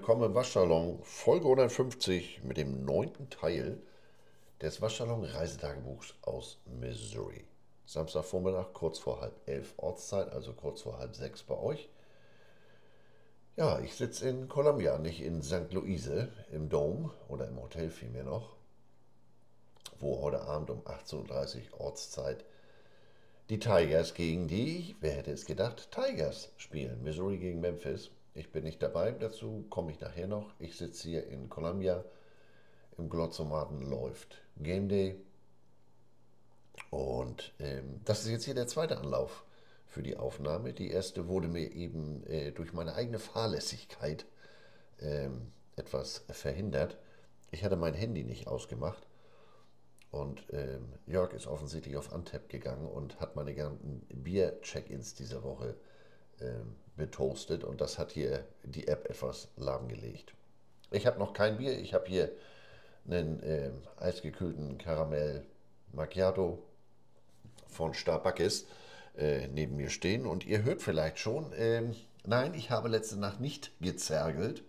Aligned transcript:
willkommen 0.00 0.30
im 0.30 0.34
Waschsalon, 0.34 0.98
Folge 1.02 1.44
150 1.44 2.42
mit 2.42 2.56
dem 2.56 2.86
neunten 2.86 3.28
Teil 3.28 3.82
des 4.62 4.80
Waschsalon 4.80 5.24
Reisetagebuchs 5.24 6.14
aus 6.22 6.56
Missouri. 6.64 7.44
Samstagvormittag, 7.84 8.72
kurz 8.72 8.98
vor 8.98 9.20
halb 9.20 9.34
elf 9.44 9.74
Ortszeit, 9.76 10.30
also 10.30 10.54
kurz 10.54 10.80
vor 10.80 10.96
halb 10.96 11.14
sechs 11.14 11.42
bei 11.42 11.54
euch. 11.54 11.90
Ja, 13.56 13.78
ich 13.80 13.94
sitze 13.94 14.30
in 14.30 14.48
Columbia, 14.48 14.96
nicht 14.96 15.20
in 15.20 15.42
St. 15.42 15.70
Louise 15.70 16.32
im 16.50 16.70
Dome 16.70 17.10
oder 17.28 17.46
im 17.46 17.60
Hotel 17.60 17.90
vielmehr 17.90 18.24
noch, 18.24 18.56
wo 19.98 20.22
heute 20.22 20.40
Abend 20.40 20.70
um 20.70 20.80
18.30 20.80 21.72
Uhr 21.72 21.80
Ortszeit 21.80 22.46
die 23.50 23.58
Tigers 23.58 24.14
gegen 24.14 24.48
die, 24.48 24.96
wer 25.00 25.12
hätte 25.12 25.32
es 25.32 25.44
gedacht, 25.44 25.90
Tigers 25.90 26.48
spielen. 26.56 27.02
Missouri 27.02 27.36
gegen 27.36 27.60
Memphis. 27.60 28.10
Ich 28.34 28.52
bin 28.52 28.64
nicht 28.64 28.82
dabei, 28.82 29.10
dazu 29.12 29.66
komme 29.70 29.90
ich 29.90 30.00
nachher 30.00 30.28
noch. 30.28 30.52
Ich 30.58 30.76
sitze 30.76 31.08
hier 31.08 31.26
in 31.26 31.48
Columbia. 31.48 32.04
Im 32.96 33.08
Glotzomaten 33.08 33.82
läuft 33.82 34.42
Game 34.56 34.88
Day. 34.88 35.20
Und 36.90 37.52
ähm, 37.58 38.00
das 38.04 38.24
ist 38.24 38.30
jetzt 38.30 38.44
hier 38.44 38.54
der 38.54 38.66
zweite 38.66 38.98
Anlauf 38.98 39.44
für 39.86 40.02
die 40.02 40.16
Aufnahme. 40.16 40.72
Die 40.72 40.90
erste 40.90 41.26
wurde 41.28 41.48
mir 41.48 41.72
eben 41.72 42.24
äh, 42.26 42.52
durch 42.52 42.72
meine 42.72 42.94
eigene 42.94 43.18
Fahrlässigkeit 43.18 44.26
ähm, 45.00 45.52
etwas 45.76 46.24
verhindert. 46.28 46.98
Ich 47.50 47.64
hatte 47.64 47.76
mein 47.76 47.94
Handy 47.94 48.22
nicht 48.22 48.46
ausgemacht. 48.46 49.06
Und 50.10 50.44
ähm, 50.52 50.92
Jörg 51.06 51.32
ist 51.32 51.46
offensichtlich 51.46 51.96
auf 51.96 52.12
Antep 52.12 52.48
gegangen 52.48 52.86
und 52.86 53.20
hat 53.20 53.36
meine 53.36 53.54
ganzen 53.54 54.00
Bier-Check-ins 54.08 55.14
dieser 55.14 55.42
Woche 55.44 55.76
betoastet 56.96 57.64
und 57.64 57.80
das 57.80 57.98
hat 57.98 58.12
hier 58.12 58.44
die 58.62 58.88
App 58.88 59.08
etwas 59.08 59.48
lahmgelegt. 59.56 60.34
Ich 60.90 61.06
habe 61.06 61.18
noch 61.18 61.32
kein 61.32 61.58
Bier, 61.58 61.78
ich 61.78 61.94
habe 61.94 62.06
hier 62.06 62.30
einen 63.08 63.42
äh, 63.42 63.70
eisgekühlten 63.98 64.78
Karamell 64.78 65.44
Macchiato 65.92 66.62
von 67.68 67.94
Starbucks 67.94 68.66
äh, 69.16 69.48
neben 69.48 69.76
mir 69.76 69.90
stehen. 69.90 70.26
Und 70.26 70.46
ihr 70.46 70.62
hört 70.62 70.82
vielleicht 70.82 71.18
schon, 71.18 71.52
äh, 71.52 71.82
nein, 72.24 72.54
ich 72.54 72.70
habe 72.70 72.88
letzte 72.88 73.18
Nacht 73.18 73.40
nicht 73.40 73.72
gezergelt, 73.80 74.62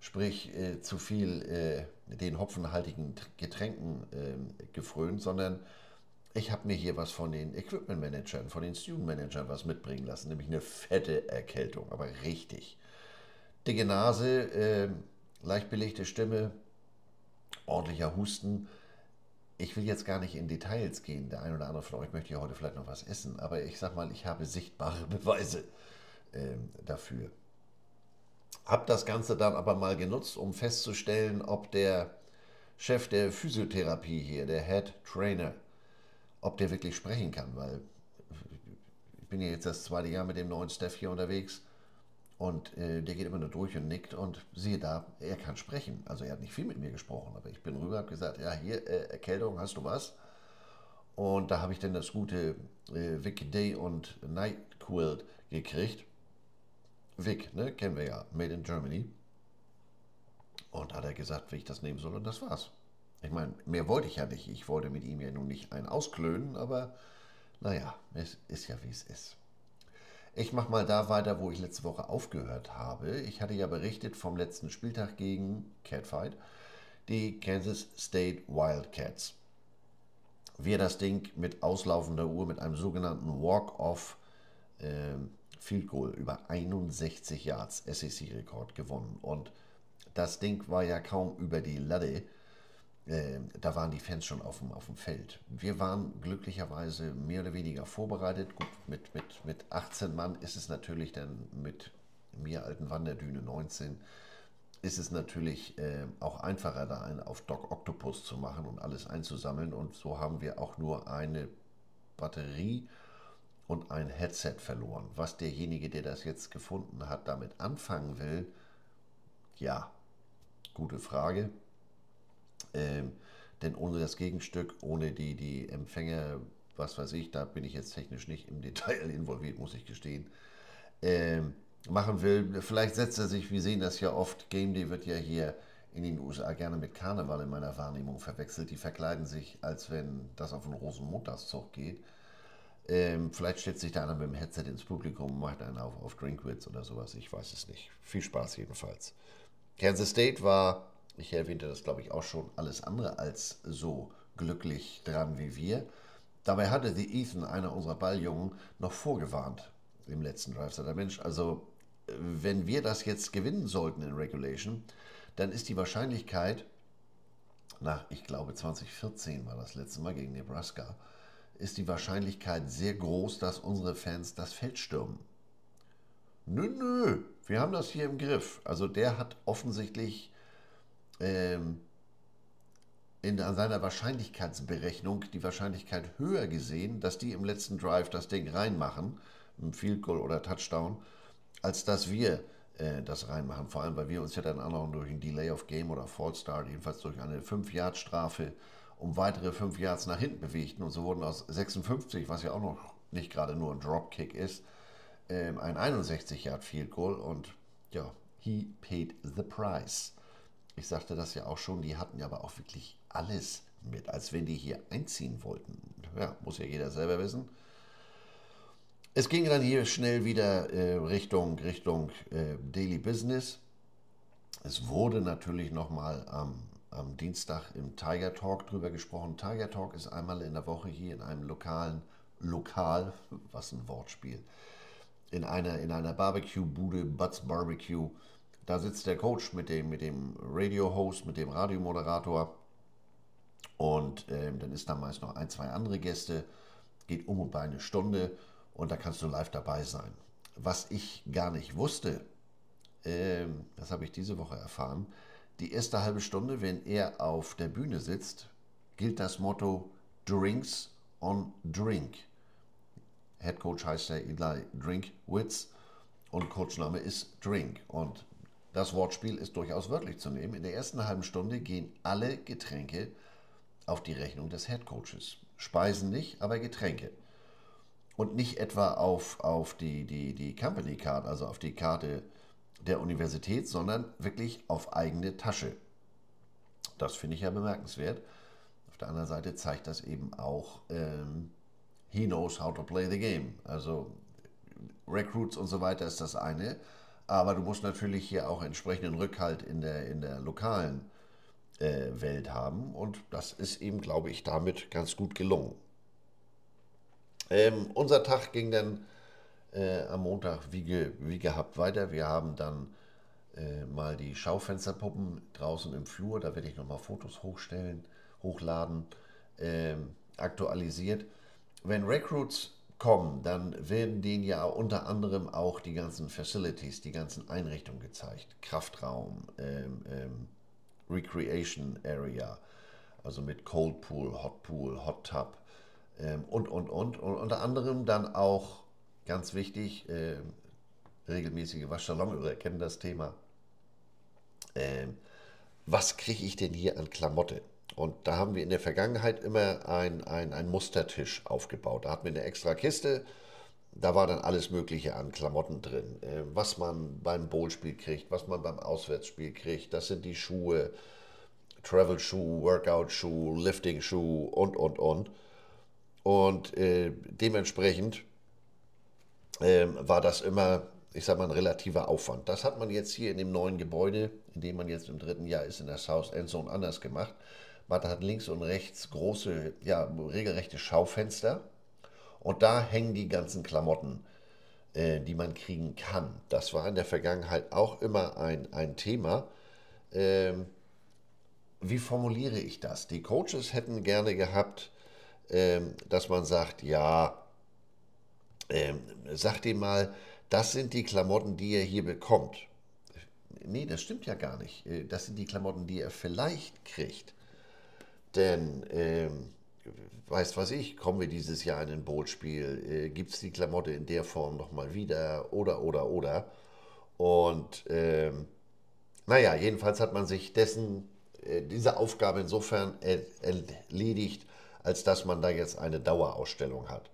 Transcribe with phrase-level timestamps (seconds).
[0.00, 5.60] sprich äh, zu viel äh, den hopfenhaltigen Getränken ähm, gefrönt, sondern
[6.36, 10.06] ich habe mir hier was von den Equipment Managern, von den Student Managern was mitbringen
[10.06, 12.76] lassen, nämlich eine fette Erkältung, aber richtig.
[13.66, 14.88] Dicke Nase, äh,
[15.42, 16.52] leicht belegte Stimme,
[17.64, 18.68] ordentlicher Husten.
[19.58, 21.30] Ich will jetzt gar nicht in Details gehen.
[21.30, 23.78] Der ein oder andere von euch möchte ja heute vielleicht noch was essen, aber ich
[23.78, 25.64] sag mal, ich habe sichtbare Beweise
[26.32, 27.30] äh, dafür.
[28.66, 32.10] Hab das Ganze dann aber mal genutzt, um festzustellen, ob der
[32.76, 35.54] Chef der Physiotherapie hier, der Head Trainer,
[36.46, 37.80] ob der wirklich sprechen kann, weil
[39.20, 41.60] ich bin ja jetzt das zweite Jahr mit dem neuen Steph hier unterwegs
[42.38, 46.04] und äh, der geht immer nur durch und nickt und siehe da, er kann sprechen.
[46.06, 48.52] Also er hat nicht viel mit mir gesprochen, aber ich bin rüber, habe gesagt, ja
[48.52, 50.14] hier, äh, Erkältung, hast du was?
[51.16, 52.54] Und da habe ich dann das gute
[52.90, 56.04] äh, Vic Day und Night Quilt gekriegt.
[57.16, 59.10] Vic, ne, kennen wir ja, Made in Germany.
[60.70, 62.70] Und hat er gesagt, wie ich das nehmen soll und das war's.
[63.22, 64.48] Ich meine, mehr wollte ich ja nicht.
[64.48, 66.94] Ich wollte mit ihm ja nun nicht einen ausklönen, aber
[67.60, 69.36] naja, es ist ja wie es ist.
[70.34, 73.20] Ich mache mal da weiter, wo ich letzte Woche aufgehört habe.
[73.22, 76.36] Ich hatte ja berichtet vom letzten Spieltag gegen Catfight,
[77.08, 79.34] die Kansas State Wildcats.
[80.58, 84.18] Wir das Ding mit auslaufender Uhr mit einem sogenannten Walk-Off
[84.78, 85.14] äh,
[85.58, 89.18] Field Goal über 61 Yards SEC-Rekord gewonnen.
[89.22, 89.52] Und
[90.12, 92.22] das Ding war ja kaum über die Latte
[93.06, 95.40] äh, da waren die Fans schon auf dem, auf dem Feld.
[95.48, 98.54] Wir waren glücklicherweise mehr oder weniger vorbereitet.
[98.56, 101.92] Gut, mit, mit, mit 18 Mann ist es natürlich dann mit
[102.32, 103.98] mir alten Wanderdüne 19
[104.82, 109.06] ist es natürlich äh, auch einfacher, da einen auf Doc Octopus zu machen und alles
[109.06, 109.72] einzusammeln.
[109.72, 111.48] Und so haben wir auch nur eine
[112.16, 112.88] Batterie
[113.66, 115.08] und ein Headset verloren.
[115.16, 118.46] Was derjenige, der das jetzt gefunden hat, damit anfangen will,
[119.56, 119.90] ja,
[120.74, 121.50] gute Frage.
[122.74, 123.12] Ähm,
[123.62, 126.40] denn ohne das Gegenstück, ohne die, die Empfänger,
[126.76, 130.26] was weiß ich, da bin ich jetzt technisch nicht im Detail involviert, muss ich gestehen,
[131.02, 131.54] ähm,
[131.88, 132.60] machen will.
[132.60, 135.54] Vielleicht setzt er sich, wir sehen das ja oft, Game Day wird ja hier
[135.94, 138.70] in den USA gerne mit Karneval in meiner Wahrnehmung verwechselt.
[138.70, 142.04] Die verkleiden sich, als wenn das auf einen Rosenmontagszug geht.
[142.88, 145.94] Ähm, vielleicht stellt sich da einer mit dem Headset ins Publikum und macht einen auf,
[146.02, 147.14] auf Drinkwitz oder sowas.
[147.14, 147.90] Ich weiß es nicht.
[148.02, 149.14] Viel Spaß jedenfalls.
[149.78, 155.02] Kansas State war ich erwähnte das, glaube ich, auch schon, alles andere als so glücklich
[155.04, 155.86] dran wie wir.
[156.44, 159.70] Dabei hatte die Ethan, einer unserer Balljungen, noch vorgewarnt
[160.06, 160.76] im letzten Drive.
[160.76, 161.66] Der Mensch, also
[162.06, 164.84] wenn wir das jetzt gewinnen sollten in Regulation,
[165.36, 166.64] dann ist die Wahrscheinlichkeit,
[167.80, 170.96] nach, ich glaube 2014 war das letzte Mal gegen Nebraska,
[171.58, 175.18] ist die Wahrscheinlichkeit sehr groß, dass unsere Fans das Feld stürmen.
[176.46, 178.60] Nö, nö, wir haben das hier im Griff.
[178.64, 180.30] Also der hat offensichtlich
[181.20, 181.80] ähm,
[183.22, 189.18] in seiner Wahrscheinlichkeitsberechnung die Wahrscheinlichkeit höher gesehen, dass die im letzten Drive das Ding reinmachen,
[189.58, 190.96] im Field Goal oder Touchdown,
[191.62, 192.44] als dass wir
[192.78, 193.68] äh, das reinmachen.
[193.68, 196.06] Vor allem, weil wir uns ja dann auch noch durch ein Delay of Game oder
[196.06, 198.52] False Start, jedenfalls durch eine 5-Yard-Strafe,
[198.98, 200.82] um weitere 5 Yards nach hinten bewegten.
[200.82, 204.62] Und so wurden aus 56, was ja auch noch nicht gerade nur ein Dropkick ist,
[205.28, 207.14] ähm, ein 61-Yard Field Goal.
[207.14, 207.54] Und
[207.90, 210.15] ja, he paid the price
[210.76, 214.32] ich sagte das ja auch schon, die hatten ja aber auch wirklich alles mit, als
[214.32, 215.80] wenn die hier einziehen wollten.
[216.18, 217.48] Ja, muss ja jeder selber wissen.
[219.14, 223.58] Es ging dann hier schnell wieder äh, Richtung, Richtung äh, Daily Business.
[224.62, 226.54] Es wurde natürlich nochmal am,
[226.90, 229.38] am Dienstag im Tiger Talk drüber gesprochen.
[229.38, 232.02] Tiger Talk ist einmal in der Woche hier in einem lokalen
[232.40, 233.14] Lokal,
[233.52, 234.42] was ein Wortspiel,
[235.30, 238.10] in einer, in einer Barbecue-Bude, Butts Barbecue.
[238.66, 242.54] Da sitzt der Coach mit dem, mit dem Radio-Host, mit dem Radiomoderator
[243.78, 246.44] und äh, dann ist da meist noch ein, zwei andere Gäste.
[247.06, 248.36] Geht um und bei eine Stunde
[248.74, 250.12] und da kannst du live dabei sein.
[250.56, 252.24] Was ich gar nicht wusste,
[253.04, 253.46] äh,
[253.76, 255.06] das habe ich diese Woche erfahren,
[255.60, 258.48] die erste halbe Stunde, wenn er auf der Bühne sitzt,
[258.96, 259.90] gilt das Motto
[260.24, 260.90] Drinks
[261.20, 262.16] on Drink.
[263.38, 265.68] Head Coach heißt ja Eli Drinkwitz
[266.30, 267.80] und Coachname ist Drink.
[267.88, 268.26] Und
[268.76, 270.52] das Wortspiel ist durchaus wörtlich zu nehmen.
[270.52, 273.10] In der ersten halben Stunde gehen alle Getränke
[273.86, 275.38] auf die Rechnung des Head Coaches.
[275.56, 277.10] Speisen nicht, aber Getränke.
[278.18, 282.22] Und nicht etwa auf, auf die, die, die Company Card, also auf die Karte
[282.86, 285.74] der Universität, sondern wirklich auf eigene Tasche.
[286.98, 288.20] Das finde ich ja bemerkenswert.
[288.88, 291.50] Auf der anderen Seite zeigt das eben auch, ähm,
[292.10, 293.54] he knows how to play the game.
[293.64, 294.10] Also
[295.08, 296.78] Recruits und so weiter ist das eine,
[297.26, 301.10] aber du musst natürlich hier auch entsprechenden Rückhalt in der, in der lokalen
[301.78, 305.74] äh, Welt haben und das ist eben, glaube ich, damit ganz gut gelungen.
[307.50, 309.04] Ähm, unser Tag ging dann
[309.72, 312.10] äh, am Montag wie, ge, wie gehabt weiter.
[312.10, 312.88] Wir haben dann
[313.56, 318.04] äh, mal die Schaufensterpuppen draußen im Flur, da werde ich nochmal Fotos hochstellen,
[318.42, 319.06] hochladen,
[319.58, 321.24] ähm, aktualisiert.
[321.84, 327.48] Wenn Recruits kommen, dann werden denen ja unter anderem auch die ganzen Facilities, die ganzen
[327.50, 328.56] Einrichtungen gezeigt.
[328.62, 330.48] Kraftraum, ähm, ähm,
[331.10, 332.58] Recreation Area,
[333.22, 335.58] also mit Cold Pool, Hot Pool, Hot Tub
[336.18, 337.18] ähm, und, und, und.
[337.18, 338.84] Und unter anderem dann auch,
[339.26, 340.36] ganz wichtig, äh,
[341.28, 343.34] regelmäßige Waschsalon, oder kennen das Thema.
[344.74, 345.16] Ähm,
[345.84, 347.62] was kriege ich denn hier an Klamotte?
[347.94, 352.04] Und da haben wir in der Vergangenheit immer ein, ein, Mustertisch aufgebaut.
[352.04, 353.24] Da hatten wir eine extra Kiste,
[353.92, 356.22] da war dann alles Mögliche an Klamotten drin.
[356.22, 360.92] Äh, was man beim Bowlspiel kriegt, was man beim Auswärtsspiel kriegt, das sind die Schuhe,
[361.82, 365.30] Travel-Schuh, Workout-Schuh, Lifting-Schuh und, und, und.
[366.22, 368.22] Und äh, dementsprechend
[369.60, 370.82] äh, war das immer,
[371.14, 372.48] ich sag mal, ein relativer Aufwand.
[372.48, 375.46] Das hat man jetzt hier in dem neuen Gebäude, in dem man jetzt im dritten
[375.46, 377.34] Jahr ist, in der South Endzone anders gemacht.
[377.88, 381.62] Man hat links und rechts große, ja, regelrechte Schaufenster
[382.40, 384.24] und da hängen die ganzen Klamotten,
[384.94, 386.40] äh, die man kriegen kann.
[386.48, 389.48] Das war in der Vergangenheit auch immer ein, ein Thema.
[390.12, 390.66] Ähm,
[391.80, 393.06] wie formuliere ich das?
[393.06, 394.90] Die Coaches hätten gerne gehabt,
[395.50, 397.40] ähm, dass man sagt, ja,
[398.68, 399.00] ähm,
[399.32, 400.12] sagt ihm mal,
[400.50, 402.56] das sind die Klamotten, die er hier bekommt.
[403.64, 404.86] Nee, das stimmt ja gar nicht.
[404.86, 407.34] Äh, das sind die Klamotten, die er vielleicht kriegt.
[408.36, 409.52] Denn ähm,
[410.28, 413.92] weiß was ich, kommen wir dieses Jahr in ein Bootspiel, äh, gibt es die Klamotte
[413.92, 416.46] in der Form nochmal wieder oder, oder, oder.
[417.16, 418.46] Und ähm,
[419.26, 421.08] naja, jedenfalls hat man sich dessen,
[421.42, 424.46] äh, diese Aufgabe insofern erledigt,
[424.82, 427.10] als dass man da jetzt eine Dauerausstellung hat.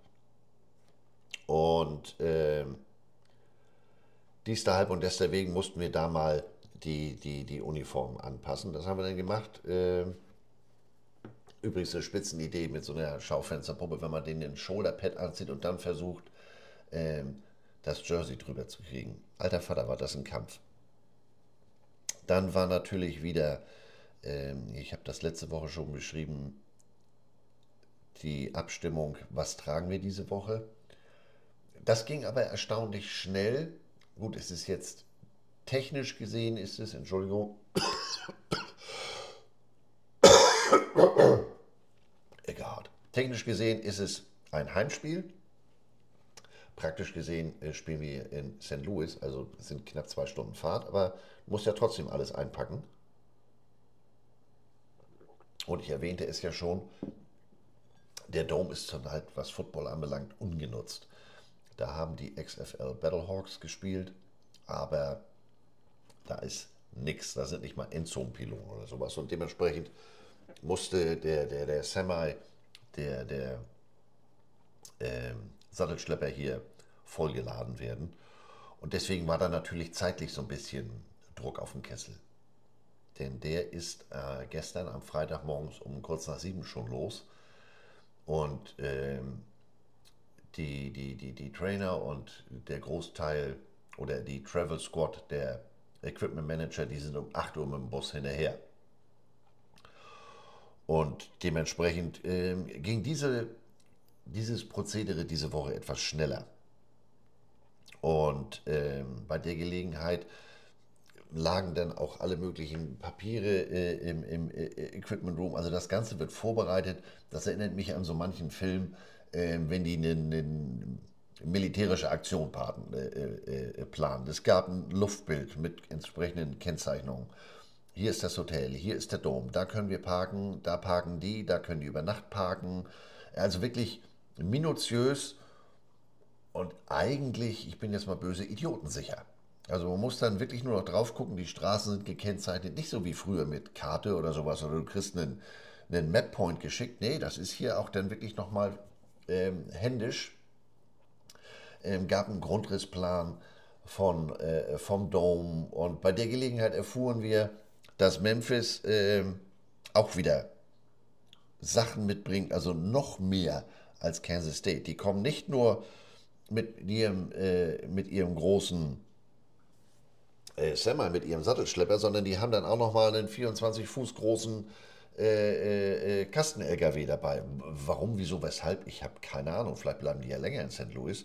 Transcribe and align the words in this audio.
Und 1.46 2.16
ähm, 2.18 2.76
dies 4.46 4.64
deshalb 4.64 4.90
und 4.90 5.02
deswegen 5.02 5.52
mussten 5.52 5.80
wir 5.80 5.90
da 5.90 6.08
mal 6.08 6.44
die, 6.82 7.14
die, 7.14 7.44
die 7.44 7.60
Uniformen 7.60 8.18
anpassen. 8.18 8.72
Das 8.72 8.86
haben 8.86 8.98
wir 8.98 9.04
dann 9.04 9.16
gemacht. 9.16 9.60
Ähm, 9.66 10.16
Übrigens 11.62 11.94
eine 11.94 12.02
Spitzenidee 12.02 12.68
mit 12.68 12.84
so 12.84 12.92
einer 12.92 13.20
Schaufensterpuppe, 13.20 14.02
wenn 14.02 14.10
man 14.10 14.24
den 14.24 14.42
in 14.42 14.56
Shoulderpad 14.56 15.16
anzieht 15.16 15.48
und 15.48 15.64
dann 15.64 15.78
versucht, 15.78 16.24
ähm, 16.90 17.42
das 17.82 18.06
Jersey 18.06 18.36
drüber 18.36 18.68
zu 18.68 18.82
kriegen. 18.82 19.22
Alter 19.38 19.60
Vater, 19.60 19.88
war 19.88 19.96
das 19.96 20.16
ein 20.16 20.24
Kampf. 20.24 20.58
Dann 22.26 22.54
war 22.54 22.66
natürlich 22.66 23.22
wieder, 23.22 23.62
ähm, 24.24 24.74
ich 24.74 24.92
habe 24.92 25.02
das 25.04 25.22
letzte 25.22 25.50
Woche 25.50 25.68
schon 25.68 25.92
beschrieben, 25.92 26.60
die 28.22 28.54
Abstimmung, 28.54 29.16
was 29.30 29.56
tragen 29.56 29.90
wir 29.90 29.98
diese 29.98 30.30
Woche. 30.30 30.64
Das 31.84 32.06
ging 32.06 32.24
aber 32.24 32.42
erstaunlich 32.42 33.10
schnell. 33.10 33.72
Gut, 34.16 34.36
es 34.36 34.50
ist 34.50 34.66
jetzt 34.66 35.04
technisch 35.66 36.18
gesehen, 36.18 36.56
ist 36.56 36.78
es, 36.78 36.94
Entschuldigung, 36.94 37.56
Technisch 43.12 43.44
gesehen 43.44 43.80
ist 43.80 43.98
es 43.98 44.24
ein 44.50 44.74
Heimspiel. 44.74 45.30
Praktisch 46.76 47.12
gesehen 47.12 47.60
äh, 47.60 47.74
spielen 47.74 48.00
wir 48.00 48.32
in 48.32 48.58
St. 48.60 48.84
Louis, 48.84 49.20
also 49.22 49.48
sind 49.58 49.84
knapp 49.84 50.08
zwei 50.08 50.26
Stunden 50.26 50.54
Fahrt, 50.54 50.86
aber 50.88 51.14
muss 51.46 51.66
ja 51.66 51.72
trotzdem 51.72 52.08
alles 52.08 52.32
einpacken. 52.32 52.82
Und 55.66 55.82
ich 55.82 55.90
erwähnte 55.90 56.26
es 56.26 56.42
ja 56.42 56.52
schon, 56.52 56.82
der 58.28 58.44
Dome 58.44 58.72
ist 58.72 58.88
zurzeit, 58.88 59.24
was 59.34 59.50
Football 59.50 59.86
anbelangt, 59.86 60.34
ungenutzt. 60.40 61.06
Da 61.76 61.94
haben 61.94 62.16
die 62.16 62.34
XFL 62.34 62.94
Battlehawks 62.94 63.60
gespielt, 63.60 64.12
aber 64.66 65.22
da 66.26 66.36
ist 66.36 66.68
nichts, 66.92 67.34
da 67.34 67.44
sind 67.44 67.62
nicht 67.62 67.76
mal 67.76 67.88
Endzone-Pylonen 67.90 68.68
oder 68.70 68.86
sowas. 68.86 69.16
Und 69.18 69.30
dementsprechend 69.30 69.90
musste 70.62 71.16
der, 71.16 71.46
der, 71.46 71.66
der 71.66 71.82
Semi 71.84 72.34
der, 72.96 73.24
der 73.24 73.60
ähm, 75.00 75.50
Sattelschlepper 75.70 76.26
hier 76.26 76.62
vollgeladen 77.04 77.78
werden. 77.78 78.12
Und 78.80 78.92
deswegen 78.92 79.26
war 79.28 79.38
da 79.38 79.48
natürlich 79.48 79.94
zeitlich 79.94 80.32
so 80.32 80.42
ein 80.42 80.48
bisschen 80.48 80.90
Druck 81.34 81.58
auf 81.58 81.72
dem 81.72 81.82
Kessel. 81.82 82.14
Denn 83.18 83.40
der 83.40 83.72
ist 83.72 84.06
äh, 84.10 84.46
gestern 84.48 84.88
am 84.88 85.02
Freitagmorgens 85.02 85.80
um 85.80 86.02
kurz 86.02 86.26
nach 86.26 86.38
sieben 86.38 86.64
schon 86.64 86.88
los. 86.88 87.26
Und 88.26 88.74
ähm, 88.78 89.42
die, 90.56 90.90
die, 90.90 91.14
die, 91.16 91.32
die 91.32 91.52
Trainer 91.52 92.02
und 92.02 92.44
der 92.48 92.80
Großteil 92.80 93.56
oder 93.96 94.20
die 94.20 94.42
Travel 94.42 94.78
Squad 94.78 95.30
der 95.30 95.62
Equipment 96.02 96.46
Manager, 96.46 96.86
die 96.86 96.98
sind 96.98 97.16
um 97.16 97.30
8 97.32 97.56
Uhr 97.56 97.66
mit 97.66 97.76
dem 97.76 97.90
Bus 97.90 98.12
hinterher. 98.12 98.58
Und 100.86 101.30
dementsprechend 101.42 102.24
äh, 102.24 102.54
ging 102.54 103.02
diese, 103.02 103.46
dieses 104.24 104.68
Prozedere 104.68 105.24
diese 105.24 105.52
Woche 105.52 105.74
etwas 105.74 106.00
schneller. 106.00 106.46
Und 108.00 108.66
äh, 108.66 109.04
bei 109.28 109.38
der 109.38 109.54
Gelegenheit 109.54 110.26
lagen 111.30 111.74
dann 111.74 111.92
auch 111.92 112.20
alle 112.20 112.36
möglichen 112.36 112.98
Papiere 112.98 113.46
äh, 113.46 114.10
im, 114.10 114.24
im 114.24 114.50
äh, 114.50 114.66
Equipment 114.96 115.38
Room. 115.38 115.54
Also 115.54 115.70
das 115.70 115.88
Ganze 115.88 116.18
wird 116.18 116.32
vorbereitet. 116.32 117.02
Das 117.30 117.46
erinnert 117.46 117.74
mich 117.74 117.94
an 117.94 118.04
so 118.04 118.12
manchen 118.12 118.50
Film, 118.50 118.94
äh, 119.30 119.58
wenn 119.68 119.84
die 119.84 119.96
eine, 119.96 120.14
militärische 121.44 122.10
Aktion 122.10 122.50
äh, 122.92 122.96
äh, 122.96 123.84
planen. 123.86 124.26
Es 124.28 124.42
gab 124.42 124.68
ein 124.68 124.90
Luftbild 124.90 125.56
mit 125.58 125.90
entsprechenden 125.90 126.58
Kennzeichnungen. 126.58 127.26
Hier 127.94 128.10
ist 128.10 128.22
das 128.22 128.38
Hotel, 128.38 128.70
hier 128.70 128.96
ist 128.96 129.12
der 129.12 129.18
Dom, 129.18 129.52
da 129.52 129.66
können 129.66 129.90
wir 129.90 130.00
parken, 130.00 130.62
da 130.62 130.78
parken 130.78 131.20
die, 131.20 131.44
da 131.44 131.58
können 131.58 131.82
die 131.82 131.86
über 131.86 132.00
Nacht 132.00 132.30
parken. 132.30 132.86
Also 133.34 133.60
wirklich 133.60 134.00
minutiös 134.36 135.36
und 136.52 136.74
eigentlich, 136.86 137.68
ich 137.68 137.78
bin 137.78 137.92
jetzt 137.92 138.06
mal 138.06 138.16
böse, 138.16 138.44
idiotensicher. 138.44 139.26
Also 139.68 139.90
man 139.90 140.00
muss 140.00 140.18
dann 140.18 140.40
wirklich 140.40 140.64
nur 140.64 140.74
noch 140.74 140.84
drauf 140.84 141.14
gucken, 141.14 141.36
die 141.36 141.46
Straßen 141.46 141.92
sind 141.92 142.06
gekennzeichnet, 142.06 142.76
nicht 142.76 142.88
so 142.88 143.04
wie 143.04 143.12
früher 143.12 143.44
mit 143.44 143.74
Karte 143.74 144.16
oder 144.16 144.32
sowas, 144.32 144.62
oder 144.62 144.76
du 144.76 144.84
kriegst 144.84 145.16
einen, 145.16 145.42
einen 145.90 146.10
Map-Point 146.10 146.60
geschickt. 146.60 147.02
Nee, 147.02 147.18
das 147.18 147.36
ist 147.36 147.52
hier 147.52 147.78
auch 147.78 147.90
dann 147.90 148.08
wirklich 148.08 148.36
nochmal 148.36 148.78
ähm, 149.28 149.66
händisch. 149.70 150.36
Ähm, 151.84 152.08
gab 152.08 152.28
einen 152.28 152.40
Grundrissplan 152.40 153.36
von, 153.84 154.34
äh, 154.36 154.78
vom 154.78 155.10
Dome 155.10 155.66
und 155.66 156.00
bei 156.00 156.12
der 156.12 156.28
Gelegenheit 156.28 156.74
erfuhren 156.74 157.22
wir, 157.22 157.50
dass 158.02 158.18
Memphis 158.18 158.82
äh, 158.84 159.22
auch 159.92 160.16
wieder 160.16 160.50
Sachen 161.60 162.04
mitbringt, 162.04 162.52
also 162.52 162.72
noch 162.72 163.20
mehr 163.20 163.64
als 164.00 164.22
Kansas 164.22 164.56
State. 164.56 164.80
Die 164.80 164.96
kommen 164.96 165.22
nicht 165.22 165.48
nur 165.48 165.84
mit 166.50 166.80
ihrem, 166.80 167.30
äh, 167.30 167.86
mit 167.86 168.08
ihrem 168.08 168.34
großen 168.34 168.98
äh, 170.56 170.74
Semi, 170.74 171.10
mit 171.10 171.24
ihrem 171.24 171.44
Sattelschlepper, 171.44 172.00
sondern 172.00 172.24
die 172.24 172.40
haben 172.40 172.50
dann 172.50 172.64
auch 172.64 172.76
nochmal 172.76 173.14
einen 173.14 173.28
24 173.28 173.86
Fuß 173.86 174.16
großen 174.16 174.68
äh, 175.16 175.22
äh, 175.22 176.22
äh, 176.22 176.24
Kasten-LKW 176.24 177.06
dabei. 177.06 177.44
Warum, 177.86 178.18
wieso, 178.18 178.42
weshalb? 178.42 178.84
Ich 178.88 179.04
habe 179.04 179.14
keine 179.20 179.54
Ahnung. 179.54 179.76
Vielleicht 179.76 180.00
bleiben 180.00 180.22
die 180.22 180.28
ja 180.28 180.38
länger 180.38 180.62
in 180.62 180.70
St. 180.70 180.92
Louis. 180.92 181.24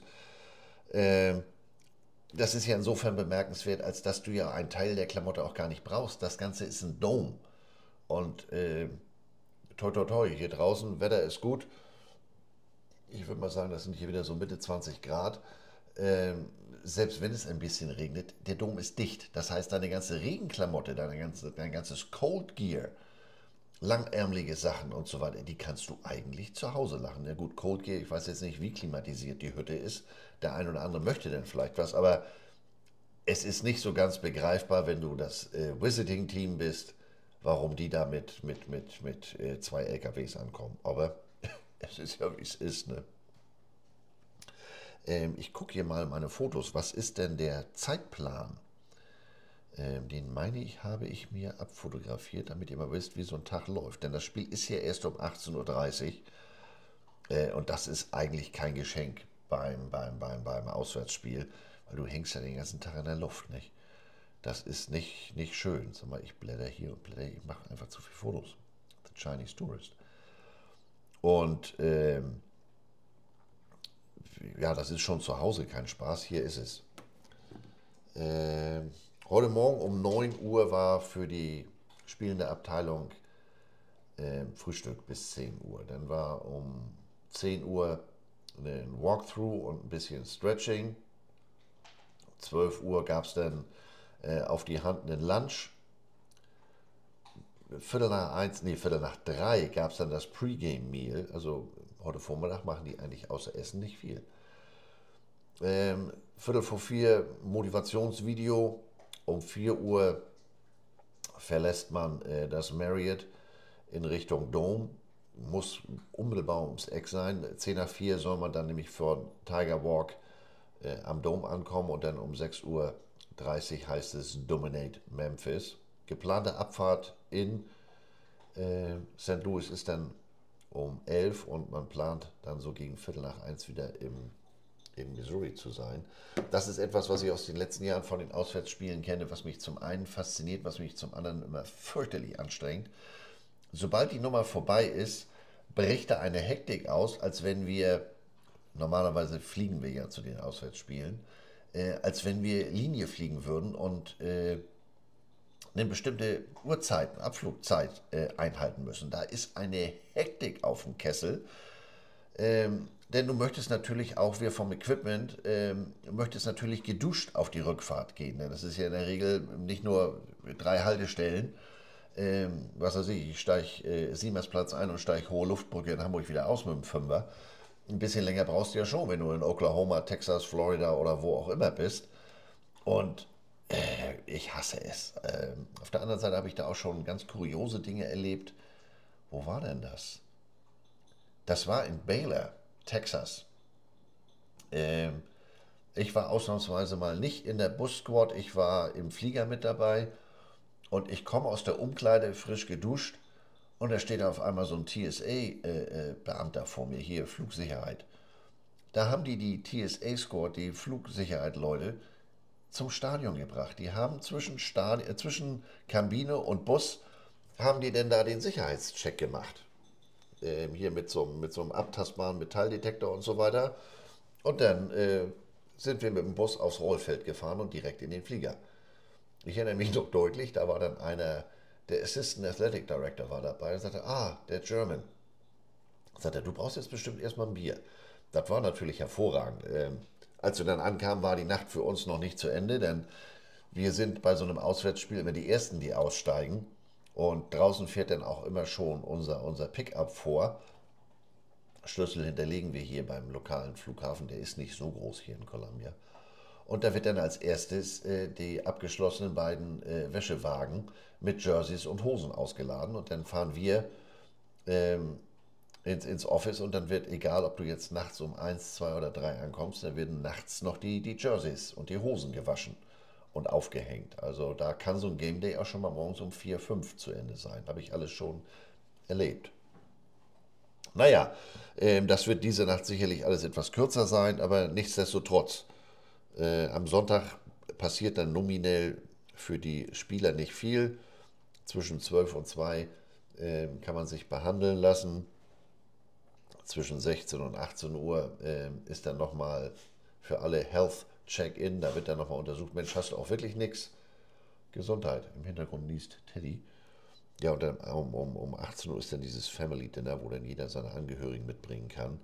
Ähm, 0.94 1.42
das 2.34 2.56
ist 2.56 2.66
ja 2.66 2.76
insofern 2.76 3.16
bemerkenswert, 3.16 3.82
als 3.82 4.02
dass 4.02 4.22
du 4.24 4.32
ja 4.32 4.52
einen 4.52 4.70
Teil 4.70 4.96
der 4.96 5.08
Klamotte 5.08 5.44
auch 5.44 5.54
gar 5.54 5.68
nicht 5.68 5.84
brauchst. 5.84 6.22
Das 6.22 6.38
Ganze 6.38 6.66
ist 6.66 6.82
ein 6.82 7.00
Dome. 7.00 7.34
Und 8.08 8.52
äh, 8.52 8.90
toi 9.78 9.92
toi 9.92 10.06
toi, 10.06 10.30
hier 10.30 10.50
draußen, 10.50 11.00
Wetter 11.00 11.22
ist 11.22 11.42
gut. 11.42 11.68
Ich 13.10 13.28
würde 13.28 13.40
mal 13.40 13.50
sagen, 13.50 13.72
das 13.72 13.86
sind 13.86 13.94
hier 13.94 14.08
wieder 14.08 14.24
so 14.24 14.36
Mitte 14.36 14.60
20 14.60 15.02
Grad. 15.02 15.40
Ähm, 15.96 16.50
selbst 16.84 17.22
wenn 17.22 17.32
es 17.32 17.48
ein 17.48 17.60
bisschen 17.60 17.90
regnet, 17.90 18.34
der 18.46 18.56
Dom 18.56 18.78
ist 18.78 19.00
dicht. 19.00 19.36
Das 19.36 19.52
heißt, 19.52 19.72
deine 19.72 19.90
ganze 19.90 20.22
Regenklamotte, 20.22 20.96
deine 20.96 21.18
ganze, 21.18 21.52
dein 21.52 21.72
ganzes 21.72 22.12
Cold 22.12 22.56
Gear, 22.56 22.90
langärmelige 23.80 24.56
Sachen 24.56 24.94
und 24.94 25.08
so 25.08 25.20
weiter, 25.20 25.44
die 25.44 25.58
kannst 25.58 25.90
du 25.90 25.98
eigentlich 26.04 26.56
zu 26.56 26.74
Hause 26.74 26.98
lachen. 26.98 27.26
Ja 27.26 27.34
gut, 27.34 27.56
Cold 27.56 27.84
Gear, 27.84 28.02
ich 28.02 28.10
weiß 28.10 28.28
jetzt 28.28 28.42
nicht, 28.42 28.62
wie 28.62 28.74
klimatisiert 28.74 29.42
die 29.42 29.56
Hütte 29.56 29.76
ist. 29.76 30.06
Der 30.42 30.56
ein 30.56 30.68
oder 30.68 30.82
andere 30.82 31.02
möchte 31.02 31.30
dann 31.30 31.46
vielleicht 31.46 31.78
was, 31.78 31.94
aber 31.94 32.26
es 33.26 33.44
ist 33.44 33.64
nicht 33.64 33.82
so 33.82 33.94
ganz 33.94 34.20
begreifbar, 34.20 34.88
wenn 34.88 35.02
du 35.02 35.16
das 35.16 35.54
äh, 35.54 35.80
Visiting-Team 35.80 36.58
bist, 36.58 36.96
warum 37.42 37.76
die 37.76 37.90
da 37.90 38.06
mit, 38.06 38.44
mit, 38.44 38.70
mit, 38.70 39.02
mit 39.02 39.40
äh, 39.40 39.60
zwei 39.60 39.84
LKWs 39.84 40.38
ankommen. 40.38 40.78
Aber 40.84 41.20
es 41.80 42.00
ist 42.00 42.20
ja, 42.20 42.36
wie 42.38 42.42
es 42.42 42.56
ist, 42.56 42.88
ne? 42.88 43.04
Ähm, 45.06 45.36
ich 45.38 45.54
gucke 45.54 45.74
hier 45.74 45.84
mal 45.84 46.06
meine 46.06 46.30
Fotos. 46.30 46.74
Was 46.74 46.94
ist 46.94 47.18
denn 47.18 47.38
der 47.38 47.74
Zeitplan? 47.74 48.58
Ähm, 49.78 50.08
den 50.08 50.34
meine 50.34 50.60
ich, 50.60 50.84
habe 50.84 51.06
ich 51.08 51.32
mir 51.32 51.60
abfotografiert, 51.60 52.50
damit 52.50 52.72
ihr 52.72 52.78
mal 52.78 52.92
wisst, 52.92 53.18
wie 53.18 53.24
so 53.24 53.36
ein 53.36 53.44
Tag 53.44 53.68
läuft. 53.68 54.04
Denn 54.04 54.14
das 54.14 54.24
Spiel 54.24 54.52
ist 54.52 54.70
ja 54.70 54.78
erst 54.78 55.06
um 55.06 55.18
18.30 55.18 56.06
Uhr. 56.06 56.14
Äh, 57.30 57.52
und 57.52 57.70
das 57.70 57.88
ist 57.88 58.14
eigentlich 58.14 58.54
kein 58.54 58.74
Geschenk 58.74 59.26
beim, 59.50 59.90
beim, 59.90 60.20
beim, 60.20 60.44
beim 60.44 60.68
Auswärtsspiel, 60.68 61.48
weil 61.88 61.96
du 61.96 62.06
hängst 62.06 62.36
ja 62.36 62.42
den 62.42 62.58
ganzen 62.58 62.80
Tag 62.80 62.96
in 62.98 63.06
der 63.06 63.16
Luft, 63.16 63.50
nicht? 63.50 63.72
Das 64.42 64.62
ist 64.62 64.92
nicht, 64.92 65.36
nicht 65.36 65.56
schön. 65.56 65.94
Sag 65.94 66.10
mal, 66.10 66.22
ich 66.24 66.36
blätter 66.36 66.68
hier 66.68 66.94
und 66.94 67.04
blätter, 67.04 67.24
ich 67.24 67.44
mache 67.44 67.70
einfach 67.70 67.90
zu 67.90 68.02
viele 68.02 68.16
Fotos. 68.16 68.56
The 69.08 69.14
Chinese 69.16 69.56
Tourist. 69.56 69.92
Und 71.22 71.76
ähm, 71.80 72.42
ja, 74.60 74.74
das 74.74 74.92
ist 74.92 75.02
schon 75.02 75.22
zu 75.22 75.40
Hause 75.40 75.66
kein 75.66 75.88
Spaß. 75.88 76.24
Hier 76.24 76.44
ist 76.44 76.58
es. 76.58 76.84
Ähm, 78.16 78.92
Heute 79.30 79.50
Morgen 79.50 79.82
um 79.82 80.02
9 80.02 80.40
Uhr 80.40 80.72
war 80.72 81.02
für 81.02 81.28
die 81.28 81.66
spielende 82.06 82.48
Abteilung 82.48 83.10
äh, 84.16 84.46
Frühstück 84.56 85.06
bis 85.06 85.32
10 85.32 85.60
Uhr. 85.66 85.84
Dann 85.86 86.08
war 86.08 86.46
um 86.46 86.94
10 87.32 87.66
Uhr 87.66 88.02
ein 88.58 89.02
Walkthrough 89.02 89.66
und 89.68 89.86
ein 89.86 89.90
bisschen 89.90 90.26
Stretching. 90.26 90.96
12 92.40 92.82
Uhr 92.84 93.06
gab 93.06 93.26
es 93.26 93.34
dann 93.34 93.66
äh, 94.22 94.42
auf 94.42 94.66
die 94.66 94.82
Hand 94.82 95.10
einen 95.10 95.22
Lunch. 95.22 95.72
Viertel 97.80 98.10
nach 98.10 98.34
eins, 98.34 98.64
nee, 98.64 98.76
Viertel 98.76 99.00
nach 99.00 99.18
drei 99.18 99.66
gab 99.66 99.92
es 99.92 99.98
dann 99.98 100.10
das 100.10 100.28
Pre-Game-Meal. 100.28 101.30
Also 101.34 101.70
heute 102.04 102.20
Vormittag 102.20 102.64
machen 102.66 102.86
die 102.86 102.98
eigentlich 103.00 103.30
außer 103.30 103.56
Essen 103.56 103.80
nicht 103.80 103.98
viel. 103.98 104.24
Ähm, 105.62 106.14
Viertel 106.38 106.62
vor 106.62 106.80
vier 106.80 107.26
Motivationsvideo 107.44 108.80
um 109.26 109.42
4 109.42 109.80
Uhr 109.80 110.22
verlässt 111.38 111.92
man 111.92 112.22
äh, 112.22 112.48
das 112.48 112.72
Marriott 112.72 113.26
in 113.92 114.06
Richtung 114.06 114.52
Dome. 114.52 114.90
Muss 115.50 115.82
unmittelbar 116.12 116.64
ums 116.64 116.88
Eck 116.88 117.08
sein. 117.08 117.46
10 117.56 117.78
nach 117.78 117.90
4 117.90 118.18
soll 118.18 118.38
man 118.38 118.52
dann 118.52 118.68
nämlich 118.68 118.90
vor 118.90 119.32
Tiger 119.46 119.84
Walk 119.84 120.16
äh, 120.82 121.02
am 121.04 121.22
Dome 121.22 121.48
ankommen 121.48 121.90
und 121.90 122.04
dann 122.04 122.18
um 122.18 122.34
6.30 122.34 122.66
Uhr 122.66 122.96
heißt 123.88 124.16
es 124.16 124.46
Dominate 124.48 125.00
Memphis. 125.10 125.78
Geplante 126.06 126.56
Abfahrt 126.56 127.16
in 127.30 127.66
äh, 128.56 128.96
St. 129.20 129.44
Louis 129.44 129.70
ist 129.70 129.88
dann 129.88 130.12
um 130.72 131.00
11 131.06 131.46
und 131.46 131.72
man 131.72 131.88
plant 131.88 132.32
dann 132.42 132.60
so 132.60 132.74
gegen 132.74 132.98
Viertel 132.98 133.22
nach 133.22 133.42
1 133.42 133.68
wieder 133.70 134.02
im 134.02 134.32
in 134.98 135.14
Missouri 135.14 135.54
zu 135.54 135.72
sein. 135.72 136.04
Das 136.52 136.68
ist 136.68 136.78
etwas, 136.78 137.10
was 137.10 137.24
ich 137.24 137.32
aus 137.32 137.46
den 137.46 137.56
letzten 137.56 137.84
Jahren 137.84 138.04
von 138.04 138.20
den 138.20 138.32
Auswärtsspielen 138.32 139.02
kenne, 139.02 139.30
was 139.32 139.46
mich 139.46 139.60
zum 139.60 139.78
einen 139.78 140.06
fasziniert, 140.06 140.64
was 140.64 140.80
mich 140.80 140.98
zum 140.98 141.14
anderen 141.14 141.44
immer 141.44 141.64
fürchterlich 141.64 142.40
anstrengt. 142.40 142.90
Sobald 143.74 144.12
die 144.12 144.20
Nummer 144.20 144.44
vorbei 144.44 144.86
ist, 144.86 145.28
bricht 145.76 146.10
da 146.10 146.20
eine 146.20 146.40
Hektik 146.40 146.90
aus, 146.90 147.20
als 147.20 147.44
wenn 147.44 147.68
wir, 147.68 148.06
normalerweise 148.74 149.40
fliegen 149.40 149.84
wir 149.84 149.92
ja 149.92 150.10
zu 150.10 150.22
den 150.22 150.40
Auswärtsspielen, 150.40 151.20
äh, 151.74 151.94
als 152.02 152.26
wenn 152.26 152.44
wir 152.44 152.70
Linie 152.70 153.08
fliegen 153.08 153.46
würden 153.46 153.76
und 153.76 154.20
äh, 154.20 154.58
eine 155.76 155.86
bestimmte 155.86 156.44
Uhrzeit, 156.64 157.20
Abflugzeit 157.20 158.02
äh, 158.12 158.30
einhalten 158.38 158.84
müssen. 158.84 159.12
Da 159.12 159.22
ist 159.22 159.56
eine 159.58 159.94
Hektik 160.14 160.64
auf 160.64 160.84
dem 160.84 160.98
Kessel. 160.98 161.46
Ähm, 162.38 162.88
denn 163.10 163.28
du 163.28 163.34
möchtest 163.34 163.70
natürlich 163.70 164.18
auch, 164.18 164.42
wir 164.42 164.52
vom 164.52 164.72
Equipment, 164.72 165.38
ähm, 165.46 165.94
möchtest 166.12 166.46
natürlich 166.46 166.84
geduscht 166.84 167.36
auf 167.36 167.50
die 167.50 167.62
Rückfahrt 167.62 168.16
gehen. 168.16 168.38
Ne? 168.38 168.50
Das 168.50 168.64
ist 168.64 168.78
ja 168.78 168.88
in 168.88 168.92
der 168.92 169.08
Regel 169.08 169.42
nicht 169.60 169.84
nur 169.84 170.22
drei 170.58 170.80
Haltestellen. 170.80 171.54
Ähm, 172.18 172.70
was 172.76 172.98
weiß 172.98 173.08
ich, 173.10 173.30
ich 173.30 173.40
steige 173.40 173.84
äh, 173.84 174.14
Siemersplatz 174.16 174.74
ein 174.74 174.90
und 174.90 175.00
steige 175.00 175.30
Hohe 175.30 175.48
Luftbrücke 175.48 175.92
in 175.92 176.04
Hamburg 176.04 176.28
wieder 176.30 176.48
aus 176.48 176.66
mit 176.66 176.76
dem 176.76 176.84
Fünfer. 176.84 177.30
Ein 177.90 178.00
bisschen 178.00 178.26
länger 178.26 178.44
brauchst 178.44 178.74
du 178.74 178.80
ja 178.80 178.86
schon, 178.86 179.08
wenn 179.10 179.20
du 179.20 179.32
in 179.32 179.44
Oklahoma, 179.44 180.02
Texas, 180.02 180.44
Florida 180.44 180.94
oder 180.94 181.22
wo 181.22 181.36
auch 181.36 181.50
immer 181.50 181.72
bist. 181.72 182.10
Und 182.84 183.28
äh, 183.70 184.16
ich 184.26 184.54
hasse 184.56 184.84
es. 184.84 185.14
Ähm, 185.24 185.68
auf 185.82 185.92
der 185.92 186.02
anderen 186.02 186.20
Seite 186.20 186.36
habe 186.36 186.48
ich 186.48 186.56
da 186.56 186.68
auch 186.68 186.76
schon 186.76 187.06
ganz 187.06 187.28
kuriose 187.28 187.80
Dinge 187.80 188.06
erlebt. 188.06 188.54
Wo 189.30 189.46
war 189.46 189.62
denn 189.62 189.82
das? 189.82 190.20
Das 191.46 191.68
war 191.68 191.86
in 191.86 192.00
Baylor. 192.00 192.52
Texas. 192.88 193.46
Ähm, 194.72 195.22
ich 195.94 196.16
war 196.16 196.32
ausnahmsweise 196.32 196.96
mal 196.96 197.18
nicht 197.18 197.46
in 197.46 197.58
der 197.58 197.70
Bus-Squad, 197.70 198.34
ich 198.36 198.56
war 198.56 198.96
im 198.96 199.12
Flieger 199.12 199.46
mit 199.46 199.64
dabei 199.64 200.08
und 200.90 201.12
ich 201.12 201.26
komme 201.26 201.48
aus 201.48 201.64
der 201.64 201.80
Umkleide 201.80 202.34
frisch 202.34 202.66
geduscht 202.66 203.18
und 203.80 203.92
da 203.92 204.00
steht 204.00 204.22
auf 204.22 204.42
einmal 204.42 204.66
so 204.66 204.76
ein 204.76 204.88
TSA-Beamter 204.88 206.60
äh, 206.60 206.64
äh, 206.64 206.68
vor 206.68 206.88
mir, 206.88 206.98
hier 206.98 207.28
Flugsicherheit. 207.28 208.06
Da 208.94 209.10
haben 209.10 209.24
die 209.24 209.38
die 209.38 209.62
TSA-Squad, 209.62 210.56
die 210.58 210.72
Flugsicherheit-Leute, 210.72 212.00
zum 212.72 212.90
Stadion 212.90 213.38
gebracht. 213.38 213.80
Die 213.80 213.92
haben 213.92 214.22
zwischen, 214.22 214.60
Stadi 214.60 215.04
äh, 215.04 215.16
zwischen 215.16 215.64
Kabine 215.88 216.38
und 216.38 216.66
Bus, 216.66 217.02
haben 217.60 217.82
die 217.82 217.92
denn 217.92 218.10
da 218.10 218.24
den 218.24 218.42
Sicherheitscheck 218.42 219.18
gemacht. 219.18 219.64
Ähm, 220.42 220.74
hier 220.74 220.92
mit 220.92 221.10
so, 221.10 221.26
mit 221.26 221.54
so 221.54 221.62
einem 221.62 221.72
abtastbaren 221.72 222.38
Metalldetektor 222.40 223.14
und 223.14 223.22
so 223.22 223.38
weiter. 223.38 223.76
Und 224.44 224.62
dann 224.62 224.92
äh, 224.92 225.26
sind 225.76 226.02
wir 226.02 226.12
mit 226.12 226.24
dem 226.24 226.36
Bus 226.36 226.58
aufs 226.60 226.80
Rollfeld 226.80 227.26
gefahren 227.26 227.60
und 227.60 227.74
direkt 227.74 228.02
in 228.02 228.12
den 228.12 228.24
Flieger. 228.24 228.56
Ich 229.48 229.56
erinnere 229.56 229.76
mich 229.76 229.94
noch 229.94 230.12
deutlich, 230.12 230.52
da 230.52 230.68
war 230.68 230.78
dann 230.78 230.98
einer, 230.98 231.46
der 231.88 232.04
Assistant 232.04 232.46
Athletic 232.46 232.86
Director 232.86 233.30
war 233.30 233.42
dabei 233.42 233.76
und 233.76 233.80
sagte, 233.80 234.04
ah, 234.04 234.38
der 234.50 234.60
German. 234.60 235.02
Sagt 236.20 236.36
er, 236.36 236.42
du 236.42 236.52
brauchst 236.52 236.76
jetzt 236.76 236.92
bestimmt 236.92 237.22
erstmal 237.22 237.48
ein 237.48 237.54
Bier. 237.54 237.80
Das 238.34 238.50
war 238.50 238.60
natürlich 238.60 239.00
hervorragend. 239.00 239.64
Ähm, 239.74 240.00
als 240.40 240.58
wir 240.58 240.66
dann 240.66 240.82
ankamen, 240.82 241.24
war 241.24 241.38
die 241.38 241.46
Nacht 241.46 241.70
für 241.70 241.82
uns 241.82 242.08
noch 242.08 242.20
nicht 242.20 242.38
zu 242.38 242.50
Ende, 242.50 242.80
denn 242.80 243.06
wir 243.72 243.94
sind 243.94 244.22
bei 244.22 244.36
so 244.36 244.44
einem 244.44 244.58
Auswärtsspiel 244.58 245.20
immer 245.20 245.32
die 245.32 245.50
Ersten, 245.50 245.80
die 245.80 245.94
aussteigen. 245.94 246.68
Und 247.14 247.54
draußen 247.54 247.88
fährt 247.88 248.12
dann 248.12 248.24
auch 248.24 248.44
immer 248.44 248.66
schon 248.66 249.02
unser, 249.02 249.46
unser 249.46 249.70
Pickup 249.70 250.12
vor. 250.12 250.60
Schlüssel 251.86 252.26
hinterlegen 252.26 252.74
wir 252.74 252.82
hier 252.82 253.06
beim 253.06 253.32
lokalen 253.32 253.78
Flughafen, 253.78 254.28
der 254.28 254.40
ist 254.40 254.58
nicht 254.58 254.76
so 254.76 254.92
groß 254.92 255.22
hier 255.22 255.36
in 255.36 255.46
Columbia. 255.46 255.94
Und 256.68 256.84
da 256.84 256.94
wird 256.94 257.06
dann 257.06 257.18
als 257.18 257.38
erstes 257.38 258.04
äh, 258.04 258.28
die 258.28 258.66
abgeschlossenen 258.66 259.34
beiden 259.34 259.82
äh, 259.84 260.12
Wäschewagen 260.14 260.92
mit 261.22 261.44
Jerseys 261.44 261.86
und 261.86 262.04
Hosen 262.04 262.32
ausgeladen. 262.32 262.96
Und 262.96 263.10
dann 263.10 263.26
fahren 263.26 263.56
wir 263.56 263.86
ähm, 264.68 265.18
ins, 265.86 266.06
ins 266.06 266.26
Office 266.26 266.60
und 266.60 266.76
dann 266.76 266.90
wird, 266.90 267.08
egal 267.08 267.46
ob 267.46 267.56
du 267.56 267.64
jetzt 267.64 267.94
nachts 267.94 268.20
um 268.20 268.36
1, 268.36 268.76
2 268.76 268.98
oder 268.98 269.12
3 269.12 269.40
ankommst, 269.40 269.84
dann 269.84 269.96
werden 269.96 270.22
nachts 270.22 270.62
noch 270.62 270.78
die, 270.78 271.02
die 271.02 271.16
Jerseys 271.18 271.72
und 271.72 271.90
die 271.90 271.98
Hosen 271.98 272.34
gewaschen 272.34 272.76
und 273.32 273.50
aufgehängt. 273.50 274.22
Also 274.22 274.54
da 274.54 274.74
kann 274.74 275.00
so 275.00 275.08
ein 275.08 275.18
Game 275.18 275.40
Day 275.40 275.56
auch 275.56 275.66
schon 275.66 275.82
mal 275.82 275.92
morgens 275.92 276.20
um 276.20 276.34
4, 276.34 276.60
5 276.60 276.98
zu 276.98 277.12
Ende 277.12 277.38
sein. 277.38 277.64
Habe 277.68 277.80
ich 277.80 277.94
alles 277.94 278.12
schon 278.12 278.42
erlebt. 279.08 279.52
Naja, 280.94 281.34
äh, 281.78 282.02
das 282.02 282.28
wird 282.28 282.44
diese 282.44 282.66
Nacht 282.66 282.86
sicherlich 282.86 283.26
alles 283.26 283.46
etwas 283.46 283.72
kürzer 283.72 284.06
sein, 284.06 284.42
aber 284.42 284.68
nichtsdestotrotz, 284.68 285.66
äh, 286.38 286.68
am 286.68 286.88
Sonntag 286.88 287.24
passiert 287.78 288.18
dann 288.18 288.34
nominell 288.34 289.02
für 289.34 289.60
die 289.60 289.88
Spieler 289.92 290.32
nicht 290.32 290.54
viel. 290.54 290.98
Zwischen 291.66 292.00
12 292.00 292.34
und 292.34 292.48
2 292.48 292.88
äh, 293.38 293.68
kann 293.82 293.96
man 293.96 294.08
sich 294.08 294.28
behandeln 294.28 294.78
lassen 294.78 295.26
zwischen 296.68 297.00
16 297.00 297.40
und 297.40 297.56
18 297.56 297.96
Uhr 297.96 298.38
äh, 298.44 298.70
ist 298.92 299.06
dann 299.06 299.18
nochmal 299.18 299.72
für 300.22 300.40
alle 300.40 300.64
Health 300.64 301.06
Check-in. 301.26 301.80
Da 301.80 301.96
wird 301.96 302.10
dann 302.10 302.18
nochmal 302.18 302.40
untersucht, 302.40 302.74
Mensch, 302.74 302.94
hast 302.96 303.12
du 303.12 303.18
auch 303.18 303.30
wirklich 303.30 303.56
nichts? 303.56 303.92
Gesundheit. 304.74 305.24
Im 305.38 305.46
Hintergrund 305.46 305.88
liest 305.88 306.18
Teddy. 306.34 306.62
Ja, 307.42 307.52
und 307.52 307.64
dann 307.64 307.78
um, 307.78 308.14
um, 308.14 308.36
um 308.36 308.56
18 308.56 308.92
Uhr 308.92 308.98
ist 308.98 309.14
dann 309.14 309.22
dieses 309.22 309.48
Family 309.48 309.88
Dinner, 309.88 310.22
wo 310.22 310.30
dann 310.30 310.44
jeder 310.44 310.68
seine 310.68 310.92
Angehörigen 310.92 311.46
mitbringen 311.46 311.88
kann. 311.88 312.20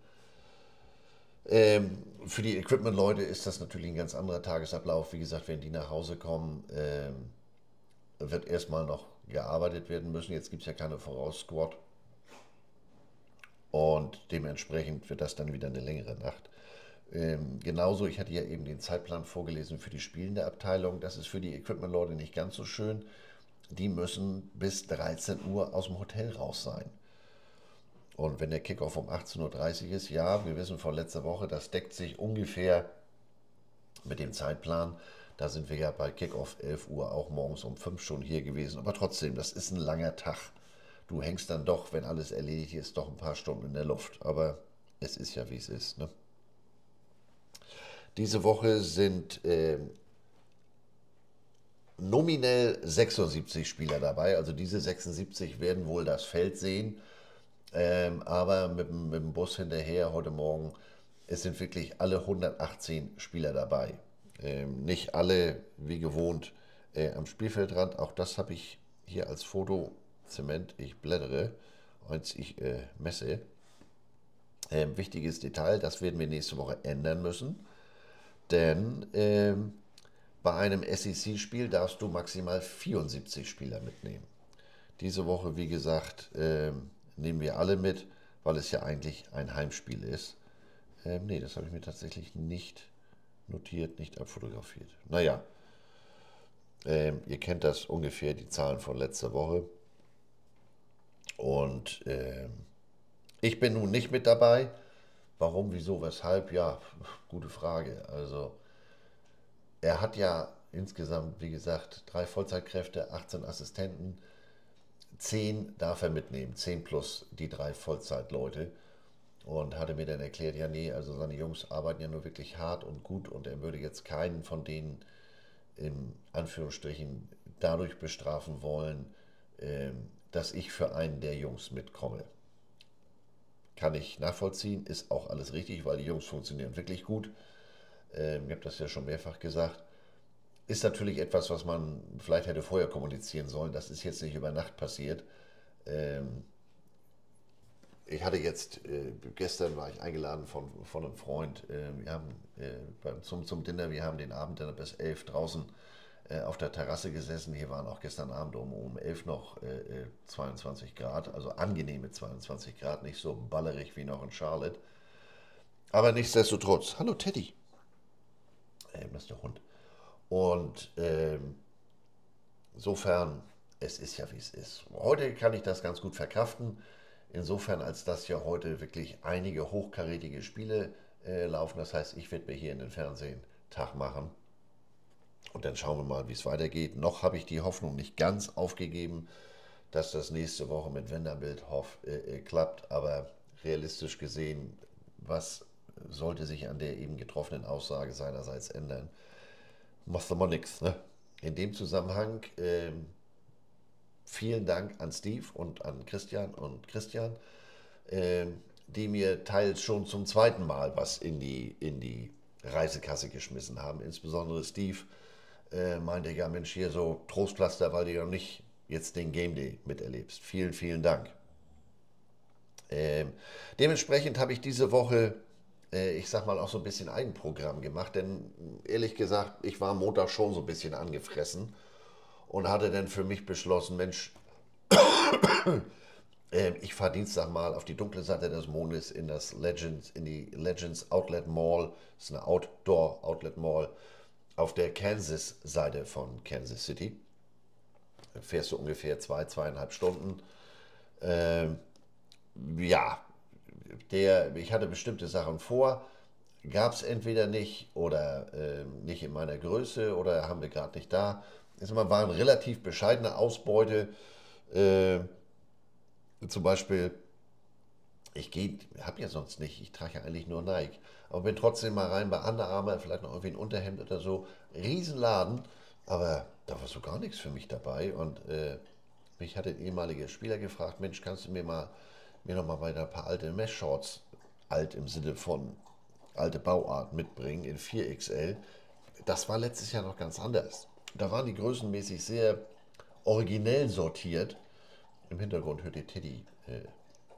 Ähm, 1.45 1.97
für 2.25 2.41
die 2.41 2.57
Equipment-Leute 2.57 3.21
ist 3.21 3.45
das 3.45 3.59
natürlich 3.59 3.87
ein 3.87 3.95
ganz 3.95 4.15
anderer 4.15 4.41
Tagesablauf. 4.41 5.13
Wie 5.13 5.19
gesagt, 5.19 5.47
wenn 5.47 5.61
die 5.61 5.69
nach 5.69 5.89
Hause 5.89 6.15
kommen, 6.15 6.63
ähm, 6.73 7.29
wird 8.19 8.45
erstmal 8.45 8.85
noch 8.85 9.07
gearbeitet 9.27 9.89
werden 9.89 10.11
müssen. 10.11 10.33
Jetzt 10.33 10.49
gibt 10.49 10.61
es 10.61 10.67
ja 10.67 10.73
keine 10.73 10.97
Voraussquad. 10.97 11.75
Und 13.71 14.21
dementsprechend 14.31 15.09
wird 15.09 15.21
das 15.21 15.35
dann 15.35 15.51
wieder 15.51 15.67
eine 15.67 15.79
längere 15.79 16.15
Nacht. 16.15 16.49
Ähm, 17.11 17.59
genauso, 17.59 18.05
ich 18.05 18.19
hatte 18.19 18.31
ja 18.31 18.43
eben 18.43 18.65
den 18.65 18.79
Zeitplan 18.79 19.25
vorgelesen 19.25 19.79
für 19.79 19.89
die 19.89 19.99
spielende 19.99 20.45
Abteilung. 20.45 20.99
Das 20.99 21.17
ist 21.17 21.27
für 21.27 21.41
die 21.41 21.53
Equipment-Leute 21.55 22.13
nicht 22.13 22.33
ganz 22.33 22.55
so 22.55 22.65
schön. 22.65 23.03
Die 23.69 23.89
müssen 23.89 24.49
bis 24.53 24.87
13 24.87 25.45
Uhr 25.45 25.73
aus 25.73 25.87
dem 25.87 25.99
Hotel 25.99 26.35
raus 26.35 26.63
sein. 26.63 26.89
Und 28.15 28.39
wenn 28.39 28.51
der 28.51 28.59
Kickoff 28.59 28.95
um 28.95 29.09
18.30 29.09 29.87
Uhr 29.87 29.95
ist, 29.95 30.09
ja, 30.09 30.45
wir 30.45 30.55
wissen 30.55 30.77
von 30.77 30.93
letzter 30.93 31.23
Woche, 31.23 31.47
das 31.47 31.71
deckt 31.71 31.93
sich 31.93 32.19
ungefähr 32.19 32.89
mit 34.03 34.19
dem 34.19 34.33
Zeitplan. 34.33 34.95
Da 35.37 35.49
sind 35.49 35.69
wir 35.69 35.77
ja 35.77 35.91
bei 35.91 36.11
Kickoff 36.11 36.57
11 36.61 36.89
Uhr 36.89 37.11
auch 37.11 37.29
morgens 37.29 37.63
um 37.63 37.75
5 37.75 38.01
schon 38.01 38.21
hier 38.21 38.43
gewesen. 38.43 38.77
Aber 38.77 38.93
trotzdem, 38.93 39.35
das 39.35 39.51
ist 39.51 39.71
ein 39.71 39.77
langer 39.77 40.15
Tag 40.15 40.37
du 41.07 41.21
hängst 41.21 41.49
dann 41.49 41.65
doch, 41.65 41.93
wenn 41.93 42.05
alles 42.05 42.31
erledigt 42.31 42.73
ist, 42.73 42.97
doch 42.97 43.07
ein 43.07 43.17
paar 43.17 43.35
Stunden 43.35 43.67
in 43.67 43.73
der 43.73 43.85
Luft. 43.85 44.25
Aber 44.25 44.59
es 44.99 45.17
ist 45.17 45.35
ja, 45.35 45.49
wie 45.49 45.57
es 45.57 45.69
ist. 45.69 45.97
Ne? 45.97 46.09
Diese 48.17 48.43
Woche 48.43 48.79
sind 48.79 49.43
äh, 49.45 49.79
nominell 51.97 52.79
76 52.83 53.67
Spieler 53.67 53.99
dabei. 53.99 54.37
Also 54.37 54.53
diese 54.53 54.79
76 54.79 55.59
werden 55.59 55.85
wohl 55.85 56.05
das 56.05 56.23
Feld 56.23 56.57
sehen. 56.57 56.97
Ähm, 57.73 58.21
aber 58.23 58.67
mit, 58.69 58.91
mit, 58.91 59.13
dem 59.21 59.33
Bus 59.33 59.55
hinterher 59.55 60.13
heute 60.13 60.29
Morgen, 60.29 60.73
es 61.27 61.43
sind 61.43 61.59
wirklich 61.59 61.99
alle 61.99 62.19
118 62.19 63.13
Spieler 63.17 63.53
dabei. 63.53 63.97
Ähm, 64.41 64.83
nicht 64.85 65.15
alle 65.15 65.63
wie 65.77 65.99
gewohnt 65.99 66.53
äh, 66.93 67.11
am 67.11 67.25
Spielfeldrand. 67.25 67.97
Auch 67.97 68.11
das 68.11 68.37
habe 68.37 68.53
ich 68.53 68.77
hier 69.05 69.27
als 69.27 69.43
Foto 69.43 69.91
Zement, 70.27 70.73
ich 70.77 70.97
blättere, 70.97 71.51
als 72.09 72.35
ich 72.35 72.61
äh, 72.61 72.83
messe. 72.99 73.39
Ähm, 74.71 74.97
wichtiges 74.97 75.39
Detail, 75.39 75.79
das 75.79 76.01
werden 76.01 76.19
wir 76.19 76.27
nächste 76.27 76.57
Woche 76.57 76.77
ändern 76.83 77.21
müssen, 77.21 77.65
denn 78.49 79.05
ähm, 79.13 79.73
bei 80.41 80.53
einem 80.53 80.83
SEC-Spiel 80.83 81.69
darfst 81.69 82.01
du 82.01 82.07
maximal 82.07 82.61
74 82.61 83.47
Spieler 83.47 83.81
mitnehmen. 83.81 84.25
Diese 84.99 85.25
Woche, 85.25 85.57
wie 85.57 85.67
gesagt, 85.67 86.31
ähm, 86.35 86.89
nehmen 87.17 87.41
wir 87.41 87.57
alle 87.57 87.75
mit, 87.75 88.07
weil 88.43 88.57
es 88.57 88.71
ja 88.71 88.83
eigentlich 88.83 89.25
ein 89.31 89.53
Heimspiel 89.53 90.03
ist. 90.03 90.37
Ähm, 91.05 91.25
nee, 91.25 91.39
das 91.39 91.55
habe 91.55 91.67
ich 91.67 91.71
mir 91.71 91.81
tatsächlich 91.81 92.35
nicht 92.35 92.83
notiert, 93.47 93.99
nicht 93.99 94.19
abfotografiert. 94.19 94.89
Naja, 95.09 95.43
ähm, 96.85 97.21
ihr 97.27 97.39
kennt 97.39 97.63
das 97.63 97.85
ungefähr, 97.85 98.33
die 98.33 98.49
Zahlen 98.49 98.79
von 98.79 98.97
letzter 98.97 99.33
Woche. 99.33 99.63
Und 101.37 102.05
äh, 102.05 102.47
ich 103.41 103.59
bin 103.59 103.73
nun 103.73 103.91
nicht 103.91 104.11
mit 104.11 104.27
dabei. 104.27 104.69
Warum, 105.39 105.73
wieso, 105.73 106.01
weshalb? 106.01 106.51
Ja, 106.51 106.81
gute 107.27 107.49
Frage. 107.49 108.07
Also 108.09 108.55
er 109.81 110.01
hat 110.01 110.15
ja 110.15 110.53
insgesamt, 110.71 111.39
wie 111.41 111.49
gesagt, 111.49 112.03
drei 112.07 112.25
Vollzeitkräfte, 112.25 113.11
18 113.11 113.43
Assistenten. 113.45 114.17
10 115.17 115.77
darf 115.77 116.01
er 116.01 116.09
mitnehmen, 116.09 116.55
10 116.55 116.83
plus 116.83 117.25
die 117.31 117.49
drei 117.49 117.73
Vollzeitleute. 117.73 118.71
Und 119.45 119.77
hatte 119.77 119.93
mir 119.93 120.05
dann 120.05 120.21
erklärt, 120.21 120.55
ja 120.55 120.69
nee, 120.69 120.93
also 120.93 121.13
seine 121.13 121.35
Jungs 121.35 121.69
arbeiten 121.69 122.01
ja 122.01 122.07
nur 122.07 122.23
wirklich 122.23 122.57
hart 122.57 122.85
und 122.85 123.03
gut 123.03 123.27
und 123.27 123.45
er 123.45 123.61
würde 123.61 123.77
jetzt 123.77 124.05
keinen 124.05 124.43
von 124.43 124.63
denen 124.63 125.03
in 125.75 126.13
Anführungsstrichen 126.31 127.27
dadurch 127.59 127.97
bestrafen 127.99 128.61
wollen, 128.61 129.05
ähm, 129.59 130.09
dass 130.31 130.53
ich 130.53 130.71
für 130.71 130.95
einen 130.95 131.19
der 131.19 131.35
Jungs 131.35 131.71
mitkomme. 131.71 132.23
Kann 133.75 133.95
ich 133.95 134.19
nachvollziehen, 134.19 134.85
ist 134.85 135.11
auch 135.11 135.29
alles 135.29 135.53
richtig, 135.53 135.83
weil 135.83 135.97
die 135.97 136.05
Jungs 136.05 136.25
funktionieren 136.25 136.75
wirklich 136.75 137.03
gut. 137.03 137.29
Ähm, 138.13 138.45
ich 138.45 138.51
habe 138.51 138.63
das 138.63 138.79
ja 138.79 138.87
schon 138.87 139.05
mehrfach 139.05 139.39
gesagt. 139.39 139.83
Ist 140.67 140.83
natürlich 140.83 141.17
etwas, 141.17 141.49
was 141.49 141.65
man 141.65 142.01
vielleicht 142.19 142.47
hätte 142.47 142.61
vorher 142.61 142.87
kommunizieren 142.87 143.49
sollen. 143.49 143.73
Das 143.73 143.89
ist 143.89 144.03
jetzt 144.03 144.21
nicht 144.21 144.35
über 144.35 144.51
Nacht 144.51 144.77
passiert. 144.77 145.23
Ähm, 145.85 146.45
ich 148.05 148.23
hatte 148.23 148.37
jetzt, 148.37 148.85
äh, 148.85 149.11
gestern 149.35 149.75
war 149.75 149.89
ich 149.89 150.01
eingeladen 150.01 150.45
von, 150.45 150.71
von 150.85 151.05
einem 151.05 151.15
Freund. 151.15 151.69
Äh, 151.69 151.97
wir 151.97 152.11
haben 152.11 152.29
äh, 152.57 153.21
zum, 153.21 153.45
zum 153.45 153.63
Dinner, 153.63 153.91
wir 153.91 154.03
haben 154.03 154.17
den 154.17 154.31
Abend 154.31 154.59
dann 154.59 154.75
bis 154.75 154.93
elf 154.93 155.25
draußen 155.25 155.65
äh, 156.29 156.41
auf 156.41 156.57
der 156.57 156.71
Terrasse 156.71 157.11
gesessen. 157.11 157.53
Hier 157.53 157.69
waren 157.69 157.87
auch 157.87 157.99
gestern 157.99 158.31
Abend 158.31 158.55
um, 158.55 158.73
um 158.73 158.97
11 158.97 159.25
noch 159.25 159.61
äh, 159.61 160.07
22 160.27 160.91
äh, 160.91 160.93
Grad, 160.93 161.33
also 161.33 161.51
angenehme 161.51 162.11
22 162.11 162.79
Grad, 162.79 163.03
nicht 163.03 163.19
so 163.19 163.35
ballerig 163.49 163.95
wie 163.95 164.05
noch 164.05 164.23
in 164.23 164.31
Charlotte. 164.31 164.79
Aber 165.91 166.11
nichtsdestotrotz, 166.11 166.97
hallo 166.99 167.13
Teddy. 167.13 167.53
Ähm, 168.93 169.09
das 169.11 169.23
ist 169.23 169.29
der 169.29 169.41
Hund. 169.41 169.59
Und 170.33 170.89
ähm, 170.97 171.53
insofern, 172.73 173.43
es 173.79 173.99
ist 173.99 174.17
ja 174.17 174.31
wie 174.31 174.37
es 174.37 174.49
ist. 174.49 174.83
Heute 174.91 175.35
kann 175.35 175.53
ich 175.53 175.61
das 175.61 175.83
ganz 175.83 176.01
gut 176.01 176.15
verkraften. 176.15 176.79
Insofern, 177.31 177.83
als 177.83 178.03
dass 178.03 178.27
ja 178.27 178.43
heute 178.43 178.81
wirklich 178.81 179.19
einige 179.21 179.71
hochkarätige 179.71 180.41
Spiele 180.41 180.91
äh, 181.23 181.45
laufen. 181.45 181.77
Das 181.77 181.93
heißt, 181.93 182.17
ich 182.17 182.31
werde 182.31 182.47
mir 182.47 182.57
hier 182.57 182.71
in 182.71 182.79
den 182.79 182.89
Fernsehen 182.89 183.43
Tag 183.69 183.93
machen. 183.93 184.31
Und 185.53 185.65
dann 185.65 185.75
schauen 185.75 185.99
wir 185.99 186.03
mal, 186.03 186.27
wie 186.27 186.33
es 186.33 186.47
weitergeht. 186.47 186.95
Noch 186.95 187.21
habe 187.21 187.37
ich 187.37 187.45
die 187.45 187.61
Hoffnung 187.61 187.95
nicht 187.95 188.17
ganz 188.17 188.57
aufgegeben, 188.57 189.27
dass 189.91 190.13
das 190.13 190.31
nächste 190.31 190.67
Woche 190.67 190.89
mit 190.89 191.11
Wenderbild 191.11 191.69
Hoff 191.69 191.99
äh, 192.07 192.37
äh, 192.37 192.39
klappt. 192.39 192.91
Aber 192.91 193.29
realistisch 193.63 194.17
gesehen, 194.17 194.79
was 195.17 195.63
sollte 196.09 196.47
sich 196.47 196.69
an 196.69 196.79
der 196.79 196.97
eben 196.97 197.17
getroffenen 197.17 197.65
Aussage 197.65 198.13
seinerseits 198.13 198.71
ändern? 198.71 199.11
Machst 200.05 200.29
du 200.29 200.35
mal 200.35 200.47
nichts. 200.47 200.81
Ne? 200.81 200.95
In 201.41 201.55
dem 201.55 201.73
Zusammenhang 201.73 202.41
äh, 202.57 202.91
vielen 204.25 204.65
Dank 204.65 204.95
an 204.99 205.11
Steve 205.11 205.45
und 205.53 205.85
an 205.85 206.05
Christian 206.05 206.53
und 206.53 206.87
Christian, 206.87 207.35
äh, 208.07 208.47
die 208.87 209.07
mir 209.07 209.43
teils 209.43 209.81
schon 209.81 210.05
zum 210.05 210.25
zweiten 210.25 210.65
Mal 210.65 210.95
was 210.95 211.17
in 211.17 211.39
die, 211.39 211.75
in 211.79 211.99
die 211.99 212.31
Reisekasse 212.63 213.29
geschmissen 213.29 213.81
haben. 213.81 214.01
Insbesondere 214.01 214.63
Steve 214.63 214.99
äh, 215.71 215.99
meinte, 215.99 216.31
ja 216.31 216.47
Mensch, 216.47 216.71
hier 216.73 216.89
so 216.89 217.21
Trostpflaster, 217.27 217.91
weil 217.93 218.05
du 218.05 218.11
ja 218.11 218.25
nicht 218.25 218.63
jetzt 218.87 219.15
den 219.15 219.31
Game 219.31 219.55
Day 219.55 219.79
miterlebst. 219.85 220.41
Vielen, 220.41 220.73
vielen 220.73 221.01
Dank. 221.01 221.29
Ähm, 222.89 223.33
dementsprechend 223.79 224.37
habe 224.37 224.53
ich 224.53 224.61
diese 224.61 224.91
Woche, 224.91 225.35
ich 225.93 226.29
sag 226.29 226.45
mal, 226.45 226.59
auch 226.59 226.69
so 226.69 226.77
ein 226.77 226.83
bisschen 226.83 227.09
Eigenprogramm 227.09 227.81
gemacht, 227.81 228.15
denn 228.15 228.51
ehrlich 228.85 229.15
gesagt, 229.15 229.65
ich 229.65 229.79
war 229.81 229.93
Montag 229.93 230.29
schon 230.29 230.53
so 230.53 230.61
ein 230.61 230.65
bisschen 230.65 230.93
angefressen 230.93 231.73
und 232.47 232.67
hatte 232.67 232.91
dann 232.91 233.07
für 233.07 233.23
mich 233.23 233.45
beschlossen, 233.45 233.97
Mensch, 233.97 234.33
äh, 236.51 236.71
ich 236.81 236.93
fahre 236.93 237.11
Dienstag 237.11 237.49
mal 237.49 237.73
auf 237.73 237.85
die 237.85 237.95
dunkle 237.95 238.23
Seite 238.23 238.49
des 238.49 238.67
Mondes 238.67 239.11
in 239.11 239.27
das 239.27 239.53
Legends, 239.53 240.11
in 240.11 240.25
die 240.25 240.45
Legends 240.51 241.11
Outlet 241.11 241.47
Mall. 241.47 241.91
Das 242.15 242.25
ist 242.25 242.31
eine 242.31 242.45
Outdoor 242.45 243.23
Outlet 243.23 243.57
Mall 243.57 243.89
auf 244.55 244.73
der 244.73 244.93
Kansas-Seite 244.93 246.05
von 246.05 246.43
Kansas 246.43 246.83
City. 246.85 247.19
Da 248.33 248.41
fährst 248.41 248.71
du 248.71 248.77
ungefähr 248.77 249.19
zwei, 249.19 249.45
zweieinhalb 249.45 249.93
Stunden. 249.93 250.41
Ähm, 251.21 251.79
ja, 252.77 253.19
der, 254.11 254.55
ich 254.55 254.71
hatte 254.73 254.87
bestimmte 254.87 255.27
Sachen 255.27 255.59
vor, 255.59 256.05
gab 256.69 256.93
es 256.93 257.03
entweder 257.03 257.47
nicht 257.47 257.89
oder 257.93 258.53
äh, 258.53 258.85
nicht 259.03 259.23
in 259.23 259.33
meiner 259.33 259.57
Größe 259.57 260.15
oder 260.15 260.47
haben 260.47 260.61
wir 260.61 260.69
gerade 260.69 260.97
nicht 260.97 261.11
da. 261.11 261.43
Es 261.79 261.93
war 261.93 262.09
eine 262.09 262.37
relativ 262.37 262.81
bescheidene 262.81 263.35
Ausbeute. 263.35 264.09
Äh, 264.73 265.19
zum 266.47 266.63
Beispiel, 266.63 267.11
ich 268.33 268.49
habe 269.01 269.21
ja 269.21 269.27
sonst 269.27 269.59
nicht, 269.59 269.81
ich 269.81 269.91
trage 269.91 270.15
ja 270.15 270.21
eigentlich 270.21 270.47
nur 270.47 270.61
Nike, 270.61 270.99
aber 271.29 271.41
bin 271.41 271.55
trotzdem 271.55 271.93
mal 271.93 272.07
rein 272.07 272.29
bei 272.29 272.39
Under 272.39 272.67
Armour, 272.67 272.99
vielleicht 272.99 273.23
noch 273.23 273.31
irgendwie 273.31 273.49
ein 273.49 273.55
Unterhemd 273.55 274.01
oder 274.01 274.19
so. 274.19 274.47
Riesenladen, 274.73 275.63
aber 276.05 276.47
da 276.65 276.79
war 276.79 276.87
so 276.87 276.99
gar 276.99 277.19
nichts 277.19 277.39
für 277.39 277.49
mich 277.49 277.67
dabei 277.67 278.13
und 278.13 278.47
äh, 278.47 278.77
mich 279.39 279.57
hat 279.57 279.67
ein 279.67 279.79
ehemaliger 279.79 280.27
Spieler 280.27 280.57
gefragt, 280.57 280.99
Mensch, 280.99 281.21
kannst 281.21 281.47
du 281.47 281.51
mir 281.51 281.63
mal 281.63 281.89
mir 282.43 282.55
noch 282.55 282.65
mal 282.65 282.81
weiter 282.81 283.01
ein 283.01 283.09
paar 283.09 283.27
alte 283.27 283.51
Mesh-Shorts, 283.51 284.21
alt 284.69 284.95
im 284.95 285.07
Sinne 285.07 285.35
von 285.35 285.75
alte 286.33 286.59
Bauart 286.59 287.13
mitbringen 287.13 287.63
in 287.63 287.77
4XL. 287.77 288.57
Das 289.25 289.47
war 289.49 289.57
letztes 289.57 289.91
Jahr 289.91 290.03
noch 290.03 290.17
ganz 290.17 290.39
anders. 290.39 290.87
Da 291.13 291.31
waren 291.31 291.45
die 291.45 291.53
größenmäßig 291.53 292.23
sehr 292.23 292.57
originell 293.23 293.87
sortiert. 293.89 294.57
Im 295.29 295.39
Hintergrund 295.39 295.83
hört 295.83 295.95
ihr 295.95 296.07
Teddy 296.07 296.45
äh, 296.67 296.81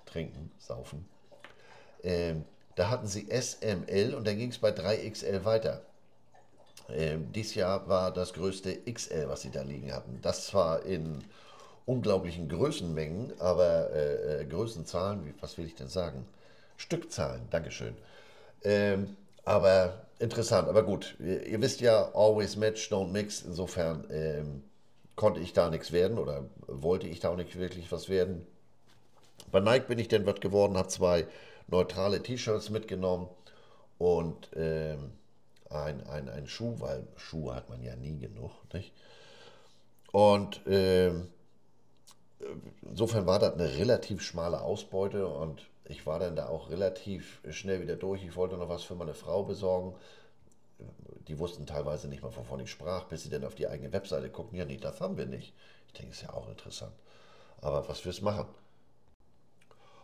trinken, 0.05 0.51
saufen. 0.57 1.07
Ähm, 2.03 2.45
da 2.75 2.89
hatten 2.89 3.07
sie 3.07 3.27
SML 3.29 4.13
und 4.15 4.25
dann 4.27 4.37
ging 4.37 4.49
es 4.49 4.57
bei 4.57 4.69
3XL 4.69 5.43
weiter. 5.43 5.85
Ähm, 6.89 7.31
dies 7.31 7.55
Jahr 7.55 7.87
war 7.87 8.11
das 8.11 8.33
größte 8.33 8.81
XL, 8.91 9.27
was 9.27 9.41
sie 9.41 9.49
da 9.49 9.61
liegen 9.61 9.93
hatten. 9.93 10.19
Das 10.21 10.47
zwar 10.47 10.83
in 10.83 11.23
unglaublichen 11.85 12.49
Größenmengen, 12.49 13.33
aber 13.39 13.91
äh, 13.91 14.41
äh, 14.41 14.45
Größenzahlen, 14.45 15.25
wie, 15.25 15.33
was 15.39 15.57
will 15.57 15.65
ich 15.65 15.75
denn 15.75 15.87
sagen? 15.87 16.25
Stückzahlen, 16.77 17.41
Dankeschön. 17.51 17.95
Ähm, 18.63 19.15
aber 19.43 20.05
interessant, 20.19 20.67
aber 20.67 20.83
gut. 20.83 21.15
Ihr, 21.19 21.45
ihr, 21.45 21.61
wisst 21.61 21.81
ja, 21.81 22.11
always 22.13 22.55
match, 22.55 22.91
don't 22.91 23.11
mix. 23.11 23.43
Insofern 23.43 24.05
ähm, 24.09 24.63
konnte 25.15 25.39
ich 25.39 25.53
da 25.53 25.69
nichts 25.69 25.91
werden 25.91 26.17
oder 26.17 26.45
wollte 26.67 27.07
ich 27.07 27.19
da 27.19 27.29
auch 27.29 27.37
nicht 27.37 27.57
wirklich 27.57 27.91
was 27.91 28.09
werden. 28.09 28.45
Bei 29.51 29.59
Nike 29.59 29.87
bin 29.87 29.99
ich 29.99 30.07
dann 30.07 30.25
was 30.25 30.39
geworden, 30.39 30.77
habe 30.77 30.87
zwei 30.87 31.27
neutrale 31.67 32.21
T-Shirts 32.21 32.69
mitgenommen 32.69 33.27
und 33.97 34.49
ähm, 34.55 35.11
ein, 35.69 36.05
ein, 36.07 36.29
ein 36.29 36.47
Schuh, 36.47 36.75
weil 36.79 37.07
Schuhe 37.15 37.55
hat 37.55 37.69
man 37.69 37.81
ja 37.83 37.95
nie 37.95 38.17
genug. 38.17 38.51
Nicht? 38.73 38.93
Und 40.11 40.61
ähm, 40.67 41.27
insofern 42.81 43.25
war 43.25 43.39
das 43.39 43.53
eine 43.53 43.77
relativ 43.77 44.21
schmale 44.21 44.61
Ausbeute 44.61 45.27
und 45.27 45.67
ich 45.85 46.05
war 46.05 46.19
dann 46.19 46.35
da 46.35 46.47
auch 46.47 46.69
relativ 46.69 47.39
schnell 47.49 47.81
wieder 47.81 47.95
durch. 47.95 48.23
Ich 48.23 48.35
wollte 48.35 48.57
noch 48.57 48.69
was 48.69 48.83
für 48.83 48.95
meine 48.95 49.13
Frau 49.13 49.43
besorgen. 49.43 49.95
Die 51.27 51.39
wussten 51.39 51.65
teilweise 51.65 52.07
nicht 52.07 52.23
mal, 52.23 52.35
wovon 52.35 52.59
ich 52.59 52.71
sprach, 52.71 53.05
bis 53.05 53.23
sie 53.23 53.29
dann 53.29 53.45
auf 53.45 53.55
die 53.55 53.67
eigene 53.67 53.93
Webseite 53.93 54.29
gucken. 54.29 54.57
Ja, 54.57 54.65
nee, 54.65 54.77
das 54.77 54.99
haben 54.99 55.17
wir 55.17 55.25
nicht. 55.25 55.53
Ich 55.87 55.93
denke, 55.93 56.11
ist 56.11 56.23
ja 56.23 56.33
auch 56.33 56.49
interessant. 56.49 56.93
Aber 57.61 57.87
was 57.87 58.03
wir's 58.05 58.21
machen? 58.21 58.47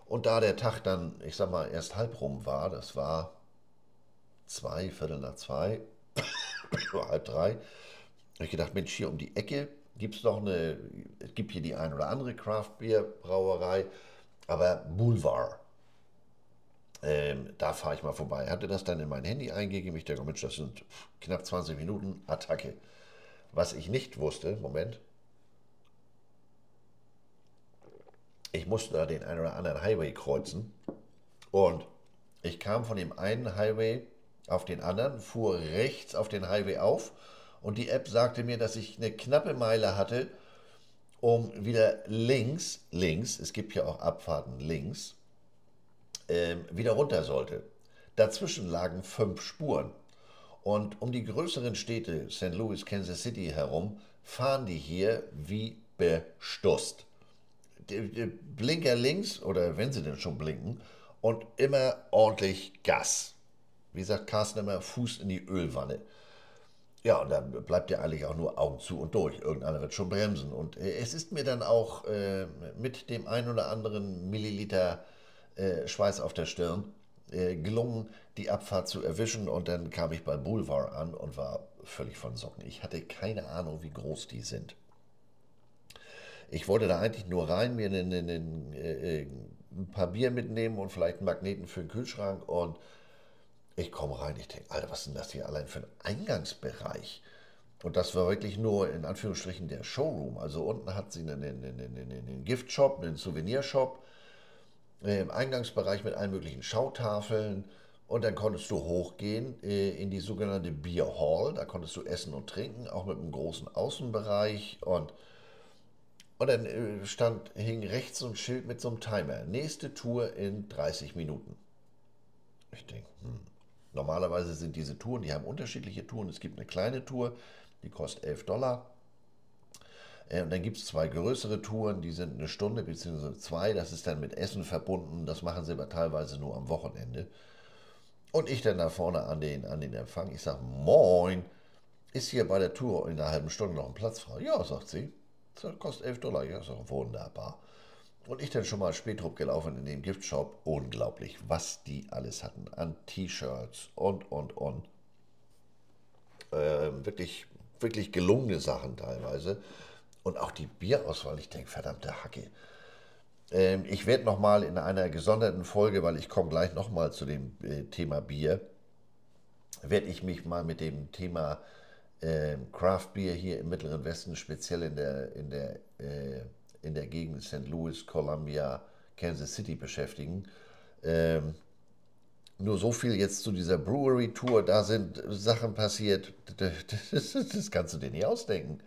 Und 0.05 0.25
da 0.25 0.39
der 0.39 0.55
Tag 0.55 0.81
dann, 0.83 1.19
ich 1.25 1.35
sag 1.35 1.49
mal, 1.51 1.69
erst 1.69 1.95
halb 1.95 2.19
rum 2.21 2.45
war, 2.45 2.69
das 2.69 2.95
war 2.95 3.33
zwei, 4.45 4.89
Viertel 4.89 5.19
nach 5.19 5.35
zwei, 5.35 5.81
halb 6.93 7.25
drei, 7.25 7.51
habe 8.35 8.45
ich 8.45 8.51
gedacht, 8.51 8.73
Mensch, 8.73 8.91
hier 8.93 9.09
um 9.09 9.17
die 9.17 9.35
Ecke 9.35 9.69
gibt 9.97 10.15
es 10.15 10.23
noch 10.23 10.37
eine, 10.37 10.77
es 11.19 11.33
gibt 11.35 11.51
hier 11.51 11.61
die 11.61 11.75
ein 11.75 11.93
oder 11.93 12.09
andere 12.09 12.35
Craft 12.35 12.71
Beer 12.79 13.03
Brauerei, 13.03 13.85
aber 14.47 14.77
Boulevard. 14.97 15.59
Ähm, 17.03 17.53
da 17.57 17.73
fahre 17.73 17.95
ich 17.95 18.03
mal 18.03 18.13
vorbei. 18.13 18.47
Hatte 18.47 18.67
das 18.67 18.83
dann 18.83 18.99
in 18.99 19.09
mein 19.09 19.23
Handy 19.23 19.51
eingegeben. 19.51 19.97
Ich 19.97 20.05
denke, 20.05 20.23
Mensch, 20.23 20.41
das 20.41 20.55
sind 20.55 20.83
knapp 21.19 21.45
20 21.45 21.77
Minuten 21.77 22.21
Attacke. 22.27 22.75
Was 23.53 23.73
ich 23.73 23.89
nicht 23.89 24.19
wusste, 24.19 24.55
Moment, 24.57 24.99
ich 28.51 28.67
musste 28.67 28.93
da 28.93 29.05
den 29.05 29.23
einen 29.23 29.39
oder 29.39 29.55
anderen 29.55 29.81
Highway 29.81 30.13
kreuzen 30.13 30.71
und 31.51 31.85
ich 32.43 32.59
kam 32.59 32.85
von 32.85 32.97
dem 32.97 33.17
einen 33.17 33.55
Highway 33.55 34.05
auf 34.47 34.65
den 34.65 34.81
anderen, 34.81 35.19
fuhr 35.19 35.59
rechts 35.59 36.15
auf 36.15 36.29
den 36.29 36.49
Highway 36.49 36.77
auf 36.77 37.11
und 37.61 37.77
die 37.77 37.89
App 37.89 38.07
sagte 38.07 38.43
mir, 38.43 38.57
dass 38.57 38.75
ich 38.75 38.97
eine 38.97 39.11
knappe 39.11 39.53
Meile 39.53 39.97
hatte, 39.97 40.27
um 41.21 41.51
wieder 41.63 41.99
links, 42.07 42.79
links, 42.91 43.39
es 43.39 43.53
gibt 43.53 43.75
ja 43.75 43.85
auch 43.85 43.99
Abfahrten 43.99 44.59
links, 44.59 45.15
ähm, 46.27 46.65
wieder 46.71 46.93
runter 46.93 47.23
sollte. 47.23 47.63
Dazwischen 48.15 48.69
lagen 48.69 49.03
fünf 49.03 49.41
Spuren. 49.41 49.91
Und 50.63 51.01
um 51.01 51.11
die 51.11 51.23
größeren 51.23 51.75
Städte, 51.75 52.29
St. 52.29 52.53
Louis, 52.53 52.85
Kansas 52.85 53.21
City 53.21 53.47
herum, 53.47 53.97
fahren 54.23 54.65
die 54.65 54.77
hier 54.77 55.23
wie 55.31 55.77
bestusst. 55.97 57.05
Blinker 57.87 58.95
links, 58.95 59.41
oder 59.41 59.77
wenn 59.77 59.91
sie 59.91 60.03
denn 60.03 60.17
schon 60.17 60.37
blinken, 60.37 60.81
und 61.21 61.45
immer 61.57 61.97
ordentlich 62.11 62.83
Gas. 62.83 63.35
Wie 63.93 64.03
sagt 64.03 64.27
Carsten 64.27 64.59
immer, 64.59 64.81
Fuß 64.81 65.19
in 65.19 65.29
die 65.29 65.45
Ölwanne. 65.45 65.99
Ja, 67.03 67.17
und 67.21 67.29
dann 67.29 67.51
bleibt 67.63 67.89
ja 67.89 67.99
eigentlich 67.99 68.25
auch 68.25 68.35
nur 68.35 68.59
Augen 68.59 68.79
zu 68.79 68.99
und 68.99 69.15
durch. 69.15 69.39
Irgendeiner 69.39 69.81
wird 69.81 69.93
schon 69.93 70.09
bremsen. 70.09 70.51
Und 70.51 70.77
äh, 70.77 70.97
es 70.97 71.13
ist 71.13 71.31
mir 71.31 71.43
dann 71.43 71.63
auch 71.63 72.05
äh, 72.05 72.45
mit 72.77 73.09
dem 73.09 73.27
ein 73.27 73.49
oder 73.49 73.69
anderen 73.69 74.29
Milliliter 74.29 75.03
äh, 75.55 75.87
Schweiß 75.87 76.21
auf 76.21 76.33
der 76.33 76.45
Stirn 76.45 76.83
äh, 77.31 77.55
gelungen, 77.55 78.07
die 78.37 78.51
Abfahrt 78.51 78.87
zu 78.87 79.03
erwischen. 79.03 79.49
Und 79.49 79.67
dann 79.67 79.89
kam 79.89 80.11
ich 80.11 80.23
bei 80.23 80.37
Boulevard 80.37 80.93
an 80.93 81.15
und 81.15 81.37
war 81.37 81.67
völlig 81.83 82.17
von 82.17 82.35
Socken. 82.35 82.65
Ich 82.67 82.83
hatte 82.83 83.01
keine 83.01 83.47
Ahnung, 83.47 83.81
wie 83.81 83.89
groß 83.89 84.27
die 84.27 84.41
sind. 84.41 84.75
Ich 86.51 86.67
wollte 86.67 86.87
da 86.87 86.99
eigentlich 86.99 87.25
nur 87.27 87.49
rein, 87.49 87.75
mir 87.75 87.87
einen, 87.87 88.13
einen, 88.13 88.73
äh, 88.73 89.25
ein 89.71 89.89
paar 89.91 90.07
Bier 90.07 90.29
mitnehmen 90.29 90.77
und 90.77 90.91
vielleicht 90.91 91.17
einen 91.17 91.25
Magneten 91.25 91.65
für 91.65 91.79
den 91.79 91.89
Kühlschrank 91.89 92.47
und 92.47 92.77
ich 93.81 93.91
komme 93.91 94.19
rein, 94.19 94.35
ich 94.37 94.47
denke, 94.47 94.71
Alter, 94.71 94.89
was 94.89 94.99
ist 94.99 95.07
denn 95.07 95.15
das 95.15 95.31
hier 95.31 95.47
allein 95.47 95.67
für 95.67 95.79
ein 95.79 95.85
Eingangsbereich? 96.03 97.21
Und 97.83 97.97
das 97.97 98.15
war 98.15 98.27
wirklich 98.27 98.57
nur 98.57 98.91
in 98.91 99.05
Anführungsstrichen 99.05 99.67
der 99.67 99.83
Showroom. 99.83 100.37
Also 100.37 100.63
unten 100.63 100.93
hat 100.93 101.11
sie 101.11 101.21
einen, 101.21 101.43
einen, 101.43 101.63
einen, 101.63 102.11
einen 102.11 102.45
Giftshop, 102.45 103.01
einen 103.01 103.15
Souvenirshop, 103.15 104.03
äh, 105.03 105.19
im 105.21 105.31
Eingangsbereich 105.31 106.03
mit 106.03 106.13
allen 106.13 106.31
möglichen 106.31 106.63
Schautafeln. 106.63 107.65
Und 108.07 108.23
dann 108.23 108.35
konntest 108.35 108.69
du 108.69 108.77
hochgehen 108.77 109.55
äh, 109.63 109.91
in 109.91 110.11
die 110.11 110.19
sogenannte 110.19 110.71
Beer 110.71 111.17
Hall. 111.17 111.53
Da 111.53 111.65
konntest 111.65 111.95
du 111.95 112.03
essen 112.03 112.33
und 112.33 112.47
trinken, 112.47 112.87
auch 112.87 113.05
mit 113.05 113.17
einem 113.17 113.31
großen 113.31 113.67
Außenbereich. 113.67 114.79
Und, 114.81 115.13
und 116.37 116.47
dann 116.47 116.65
äh, 116.65 117.05
stand, 117.05 117.51
hing 117.55 117.83
rechts 117.83 118.19
so 118.19 118.27
ein 118.27 118.35
Schild 118.35 118.67
mit 118.67 118.79
so 118.79 118.89
einem 118.89 118.99
Timer. 118.99 119.43
Nächste 119.45 119.93
Tour 119.93 120.33
in 120.33 120.69
30 120.69 121.15
Minuten. 121.15 121.55
Ich 122.73 122.85
denke, 122.85 123.07
hm, 123.21 123.39
Normalerweise 123.93 124.53
sind 124.53 124.75
diese 124.75 124.97
Touren, 124.97 125.21
die 125.21 125.33
haben 125.33 125.45
unterschiedliche 125.45 126.07
Touren. 126.07 126.29
Es 126.29 126.39
gibt 126.39 126.57
eine 126.57 126.65
kleine 126.65 127.03
Tour, 127.03 127.35
die 127.83 127.89
kostet 127.89 128.23
11 128.23 128.45
Dollar. 128.45 128.91
Äh, 130.29 130.43
und 130.43 130.49
dann 130.51 130.61
gibt 130.61 130.77
es 130.77 130.85
zwei 130.85 131.07
größere 131.07 131.61
Touren, 131.61 132.01
die 132.01 132.11
sind 132.11 132.37
eine 132.37 132.47
Stunde 132.47 132.83
bzw. 132.83 133.37
zwei. 133.37 133.73
Das 133.73 133.91
ist 133.91 134.07
dann 134.07 134.19
mit 134.19 134.33
Essen 134.35 134.63
verbunden. 134.63 135.25
Das 135.25 135.41
machen 135.41 135.65
sie 135.65 135.73
aber 135.73 135.89
teilweise 135.89 136.39
nur 136.39 136.55
am 136.55 136.69
Wochenende. 136.69 137.27
Und 138.31 138.49
ich 138.49 138.61
dann 138.61 138.77
da 138.77 138.89
vorne 138.89 139.23
an 139.23 139.41
den, 139.41 139.65
an 139.65 139.81
den 139.81 139.93
Empfang. 139.93 140.31
Ich 140.31 140.41
sage, 140.41 140.63
moin. 140.63 141.43
ist 142.13 142.29
hier 142.29 142.47
bei 142.47 142.59
der 142.59 142.73
Tour 142.73 143.09
in 143.09 143.19
einer 143.19 143.29
halben 143.29 143.49
Stunde 143.49 143.75
noch 143.75 143.87
ein 143.87 143.93
Platz 143.93 144.19
frei? 144.19 144.41
Ja, 144.41 144.63
sagt 144.63 144.87
sie. 144.87 145.11
Das 145.61 145.77
kostet 145.79 146.05
11 146.07 146.19
Dollar. 146.21 146.43
Ja, 146.45 146.59
ist 146.59 146.69
auch 146.69 146.89
wunderbar. 146.89 147.59
Und 148.27 148.41
ich 148.41 148.49
dann 148.49 148.65
schon 148.65 148.79
mal 148.79 148.93
Spätrup 148.93 149.35
gelaufen 149.35 149.77
in 149.77 149.85
den 149.85 150.01
Giftshop. 150.01 150.59
Unglaublich, 150.63 151.37
was 151.47 151.83
die 151.83 152.05
alles 152.11 152.43
hatten 152.43 152.67
an 152.75 152.95
T-Shirts 153.07 153.89
und, 153.95 154.31
und, 154.31 154.55
und. 154.55 154.85
Ähm, 156.51 157.05
wirklich, 157.05 157.47
wirklich 157.79 158.11
gelungene 158.11 158.59
Sachen 158.59 158.95
teilweise. 158.95 159.61
Und 160.23 160.37
auch 160.37 160.51
die 160.51 160.67
Bierauswahl. 160.67 161.39
Ich 161.39 161.49
denke, 161.49 161.69
verdammte 161.69 162.23
Hacke. 162.23 162.49
Ähm, 163.51 163.83
ich 163.87 164.05
werde 164.05 164.23
nochmal 164.23 164.63
in 164.63 164.77
einer 164.77 165.09
gesonderten 165.09 165.65
Folge, 165.65 166.03
weil 166.03 166.17
ich 166.17 166.29
komme 166.29 166.49
gleich 166.49 166.73
nochmal 166.73 167.11
zu 167.11 167.25
dem 167.25 167.57
äh, 167.63 167.83
Thema 167.83 168.21
Bier, 168.21 168.61
werde 169.81 170.07
ich 170.07 170.23
mich 170.23 170.45
mal 170.45 170.63
mit 170.63 170.79
dem 170.79 171.11
Thema 171.11 171.59
äh, 172.21 172.57
Craft 172.71 173.09
Beer 173.13 173.33
hier 173.33 173.59
im 173.59 173.69
Mittleren 173.69 174.05
Westen, 174.05 174.35
speziell 174.35 174.83
in 174.83 174.95
der, 174.95 175.35
in 175.35 175.49
der, 175.49 175.75
äh, 175.97 176.41
in 176.81 176.93
der 176.93 177.07
Gegend 177.07 177.43
St. 177.43 177.67
Louis, 177.67 178.05
Columbia, 178.05 178.81
Kansas 179.17 179.53
City 179.53 179.75
beschäftigen. 179.75 180.45
Ähm, 181.03 181.55
nur 182.57 182.77
so 182.77 182.91
viel 182.91 183.15
jetzt 183.15 183.43
zu 183.43 183.51
dieser 183.51 183.77
Brewery 183.77 184.33
Tour, 184.33 184.63
da 184.63 184.83
sind 184.83 185.21
Sachen 185.29 185.73
passiert, 185.73 186.33
das, 186.57 187.33
das 187.33 187.71
kannst 187.71 187.93
du 187.93 187.97
dir 187.97 188.11
nicht 188.11 188.25
ausdenken. 188.25 188.79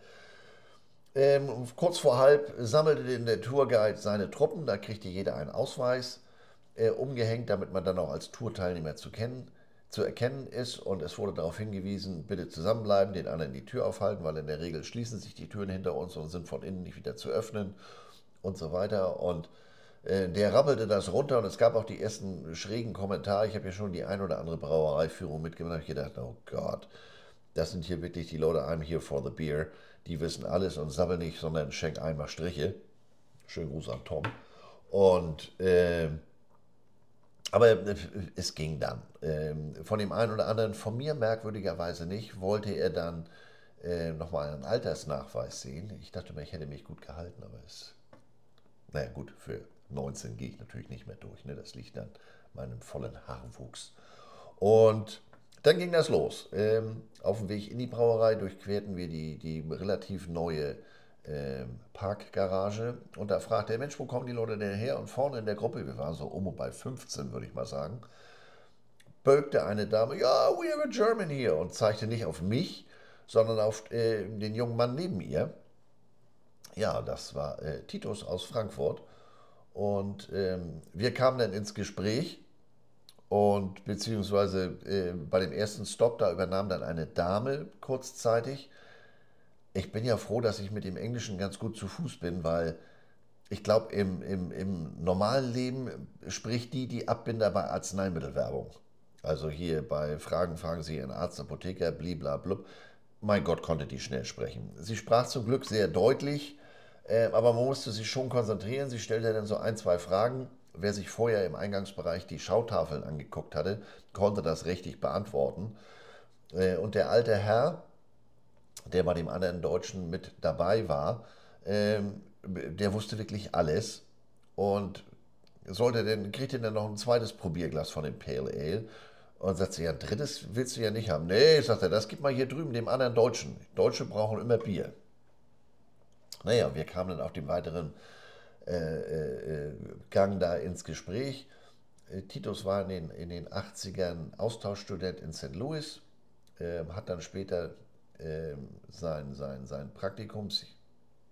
Ähm, 1.17 1.49
kurz 1.77 1.99
vor 1.99 2.19
halb 2.19 2.53
sammelte 2.59 3.21
der 3.21 3.41
Tourguide 3.41 3.99
seine 3.99 4.31
Truppen, 4.31 4.67
da 4.67 4.77
kriegte 4.77 5.09
jeder 5.09 5.37
einen 5.37 5.51
Ausweis 5.51 6.21
äh, 6.75 6.91
umgehängt, 6.91 7.51
damit 7.51 7.73
man 7.73 7.85
dann 7.85 7.99
auch 7.99 8.11
als 8.11 8.33
Tourteilnehmer 8.33 8.97
zu, 8.97 9.11
kennen, 9.11 9.49
zu 9.95 10.03
erkennen 10.03 10.47
ist. 10.47 10.79
Und 10.79 11.03
es 11.03 11.19
wurde 11.19 11.35
darauf 11.35 11.59
hingewiesen, 11.59 12.25
bitte 12.25 12.49
zusammenbleiben, 12.49 13.15
den 13.15 13.29
anderen 13.29 13.53
die 13.53 13.65
Tür 13.65 13.87
aufhalten, 13.87 14.25
weil 14.25 14.37
in 14.37 14.47
der 14.47 14.61
Regel 14.61 14.85
schließen 14.85 15.21
sich 15.21 15.35
die 15.35 15.49
Türen 15.49 15.71
hinter 15.71 15.95
uns 15.95 16.17
und 16.17 16.29
sind 16.29 16.49
von 16.49 16.63
innen 16.63 16.83
nicht 16.83 16.97
wieder 16.97 17.17
zu 17.17 17.31
öffnen 17.31 17.75
und 18.43 18.59
so 18.59 18.73
weiter. 18.73 19.21
Und 19.21 19.49
äh, 20.03 20.29
der 20.29 20.53
rabbelte 20.53 20.87
das 20.87 21.13
runter 21.13 21.39
und 21.39 21.45
es 21.45 21.59
gab 21.59 21.75
auch 21.75 21.85
die 21.85 22.01
ersten 22.01 22.55
schrägen 22.55 22.93
Kommentare. 22.93 23.47
Ich 23.47 23.55
habe 23.55 23.67
ja 23.67 23.73
schon 23.73 23.93
die 23.93 24.05
ein 24.05 24.21
oder 24.21 24.39
andere 24.39 24.59
Brauereiführung 24.59 25.41
mitgemacht. 25.41 25.81
Ich 25.81 25.87
gedacht, 25.87 26.19
oh 26.19 26.37
Gott, 26.47 26.89
das 27.55 27.71
sind 27.73 27.85
hier 27.85 28.03
wirklich 28.03 28.27
die 28.29 28.37
Leute, 28.37 28.69
I'm 28.69 28.83
here 28.83 29.01
for 29.01 29.23
the 29.23 29.31
beer 29.31 29.69
die 30.07 30.21
wissen 30.21 30.45
alles 30.45 30.77
und 30.77 30.91
sabbeln 30.91 31.21
nicht, 31.21 31.39
sondern 31.39 31.73
schenk 31.73 32.01
einmal 32.01 32.29
Striche. 32.29 32.75
Schönen 33.47 33.71
Gruß 33.71 33.89
an 33.89 34.05
Tom. 34.05 34.23
Und 34.91 35.59
äh, 35.61 36.09
aber 37.55 37.87
äh, 37.87 37.95
es 38.35 38.57
ging 38.57 38.81
dann. 38.81 39.01
Ähm, 39.23 39.77
von 39.85 40.01
dem 40.01 40.11
einen 40.11 40.33
oder 40.33 40.49
anderen, 40.49 40.75
von 40.75 40.97
mir 40.97 41.15
merkwürdigerweise 41.15 42.05
nicht, 42.05 42.41
wollte 42.41 42.73
er 42.73 42.91
dann 42.91 43.29
äh, 43.85 44.11
nochmal 44.13 44.53
einen 44.53 44.65
Altersnachweis 44.65 45.61
sehen. 45.61 45.93
Ich 46.01 46.11
dachte 46.11 46.33
mir, 46.33 46.43
ich 46.43 46.53
hätte 46.53 46.67
mich 46.67 46.83
gut 46.83 47.01
gehalten, 47.01 47.45
aber 47.45 47.61
es. 47.65 47.95
Naja, 48.93 49.09
gut, 49.11 49.33
für 49.39 49.61
19 49.91 50.37
gehe 50.37 50.49
ich 50.49 50.59
natürlich 50.59 50.89
nicht 50.89 51.07
mehr 51.07 51.15
durch. 51.15 51.45
Ne? 51.45 51.55
Das 51.55 51.77
liegt 51.77 51.97
an 51.97 52.09
meinem 52.55 52.81
vollen 52.81 53.17
Haarwuchs. 53.29 53.93
Und 54.57 55.23
dann 55.63 55.79
ging 55.79 55.93
das 55.93 56.09
los. 56.09 56.49
Ähm, 56.53 57.03
auf 57.23 57.39
dem 57.39 57.49
Weg 57.49 57.71
in 57.71 57.79
die 57.79 57.87
Brauerei 57.87 58.35
durchquerten 58.35 58.97
wir 58.97 59.07
die, 59.07 59.39
die 59.39 59.61
relativ 59.61 60.27
neue 60.27 60.77
ähm, 61.27 61.81
Parkgarage 61.93 62.99
und 63.17 63.31
da 63.31 63.41
fragte 63.41 63.73
der 63.73 63.79
Mensch, 63.79 63.99
wo 63.99 64.07
kommen 64.07 64.27
die 64.27 64.33
Leute 64.33 64.59
denn 64.59 64.75
her? 64.75 64.99
Und 64.99 65.09
vorne 65.09 65.39
in 65.39 65.47
der 65.47 65.55
Gruppe, 65.55 65.87
wir 65.87 65.97
waren 65.97 66.15
so 66.15 66.27
um 66.27 66.47
und 66.47 66.57
bei 66.57 66.71
15, 66.71 67.33
würde 67.33 67.47
ich 67.47 67.55
mal 67.55 67.67
sagen, 67.67 68.01
bögte 69.23 69.65
eine 69.65 69.87
Dame, 69.87 70.19
ja, 70.19 70.51
we 70.51 70.71
have 70.71 70.83
a 70.83 70.89
German 70.91 71.31
here 71.31 71.57
und 71.57 71.75
zeigte 71.75 72.07
nicht 72.07 72.27
auf 72.27 72.43
mich, 72.43 72.87
sondern 73.27 73.59
auf 73.59 73.91
äh, 73.91 74.29
den 74.29 74.55
jungen 74.55 74.77
Mann 74.77 74.95
neben 74.95 75.21
ihr. 75.21 75.55
Ja, 76.75 77.03
das 77.03 77.35
war 77.35 77.61
äh, 77.63 77.83
Titus 77.85 78.25
aus 78.25 78.45
Frankfurt. 78.45 79.03
Und 79.73 80.31
ähm, 80.33 80.83
wir 80.93 81.13
kamen 81.13 81.39
dann 81.39 81.53
ins 81.53 81.75
Gespräch 81.75 82.45
und 83.29 83.85
beziehungsweise 83.85 84.77
äh, 84.85 85.13
bei 85.13 85.41
dem 85.41 85.53
ersten 85.53 85.87
Stop, 85.87 86.19
da 86.19 86.31
übernahm 86.31 86.69
dann 86.69 86.83
eine 86.83 87.07
Dame 87.07 87.67
kurzzeitig. 87.81 88.71
Ich 89.75 89.93
bin 89.93 90.05
ja 90.05 90.17
froh, 90.17 90.41
dass 90.41 90.61
ich 90.61 90.71
mit 90.71 90.85
dem 90.85 90.97
Englischen 90.97 91.37
ganz 91.37 91.59
gut 91.59 91.77
zu 91.77 91.89
Fuß 91.89 92.19
bin, 92.21 92.45
weil 92.45 92.79
ich 93.51 93.63
glaube, 93.63 93.93
im, 93.93 94.23
im, 94.23 94.51
im 94.51 95.05
normalen 95.05 95.53
Leben 95.53 96.09
spricht 96.29 96.73
die 96.73 96.89
die 96.89 97.09
Abbinder 97.09 97.51
bei 97.51 97.65
Arzneimittelwerbung. 97.65 98.71
Also 99.23 99.51
hier 99.51 99.87
bei 99.87 100.19
Fragen, 100.19 100.57
fragen 100.57 100.83
Sie 100.83 100.97
Ihren 100.97 101.11
Arzt, 101.11 101.41
Apotheker, 101.41 101.93
bliblablub. 101.93 102.67
Mein 103.21 103.45
Gott, 103.45 103.63
konnte 103.63 103.87
die 103.87 104.01
schnell 104.01 104.25
sprechen. 104.25 104.71
Sie 104.77 104.97
sprach 104.97 105.27
zum 105.27 105.45
Glück 105.45 105.67
sehr 105.67 105.89
deutlich, 105.89 106.59
äh, 107.05 107.27
aber 107.27 107.53
man 107.53 107.65
musste 107.65 107.91
sich 107.91 108.11
schon 108.11 108.29
konzentrieren. 108.29 108.91
Sie 108.91 108.99
stellte 108.99 109.33
dann 109.33 109.47
so 109.47 109.57
ein, 109.57 109.77
zwei 109.77 109.99
Fragen 109.99 110.49
Wer 110.77 110.93
sich 110.93 111.09
vorher 111.09 111.47
im 111.47 111.55
Eingangsbereich 111.55 112.27
die 112.27 112.41
Schautafeln 112.41 113.05
angeguckt 113.05 113.55
hatte, 113.55 113.81
konnte 114.13 114.43
das 114.43 114.67
richtig 114.67 115.01
beantworten. 115.01 115.77
Äh, 116.53 116.77
und 116.77 116.97
der 116.97 117.11
alte 117.11 117.37
Herr, 117.37 117.85
der 118.87 119.03
bei 119.03 119.15
dem 119.15 119.29
anderen 119.29 119.63
Deutschen 119.63 120.11
mit 120.11 120.33
dabei 120.41 120.89
war, 120.89 121.25
ähm, 121.65 122.21
der 122.43 122.93
wusste 122.93 123.19
wirklich 123.19 123.55
alles 123.55 124.03
und 124.55 125.05
sollte 125.67 126.05
denn, 126.05 126.31
kriegte 126.31 126.61
dann 126.61 126.75
noch 126.75 126.89
ein 126.89 126.97
zweites 126.97 127.33
Probierglas 127.33 127.91
von 127.91 128.05
dem 128.05 128.19
Pale 128.19 128.53
Ale 128.53 128.89
und 129.39 129.57
sagte, 129.57 129.83
ja, 129.83 129.91
ein 129.91 129.99
drittes 129.99 130.55
willst 130.55 130.77
du 130.77 130.83
ja 130.83 130.91
nicht 130.91 131.11
haben. 131.11 131.27
Nee, 131.27 131.61
sagt 131.61 131.83
er, 131.83 131.89
das 131.89 132.09
gib 132.09 132.21
mal 132.21 132.33
hier 132.33 132.47
drüben 132.47 132.73
dem 132.73 132.89
anderen 132.89 133.15
Deutschen. 133.15 133.57
Deutsche 133.75 134.05
brauchen 134.05 134.41
immer 134.41 134.59
Bier. 134.59 134.93
Naja, 136.45 136.75
wir 136.75 136.85
kamen 136.85 137.11
dann 137.11 137.21
auf 137.21 137.33
dem 137.33 137.49
weiteren 137.49 137.95
äh, 138.67 139.69
äh, 139.69 139.73
Gang 140.11 140.39
da 140.41 140.57
ins 140.57 140.85
Gespräch. 140.85 141.47
Äh, 142.11 142.23
Titus 142.23 142.65
war 142.65 142.83
in 142.83 142.89
den, 142.89 143.11
in 143.11 143.29
den 143.31 143.49
80ern 143.49 144.37
Austauschstudent 144.39 145.21
in 145.21 145.33
St. 145.33 145.55
Louis, 145.55 146.01
äh, 146.59 146.85
hat 146.93 147.09
dann 147.09 147.21
später 147.21 147.75
äh, 148.19 148.55
sein, 148.91 149.35
sein, 149.35 149.67
sein 149.67 149.93
Praktikum, 149.93 150.49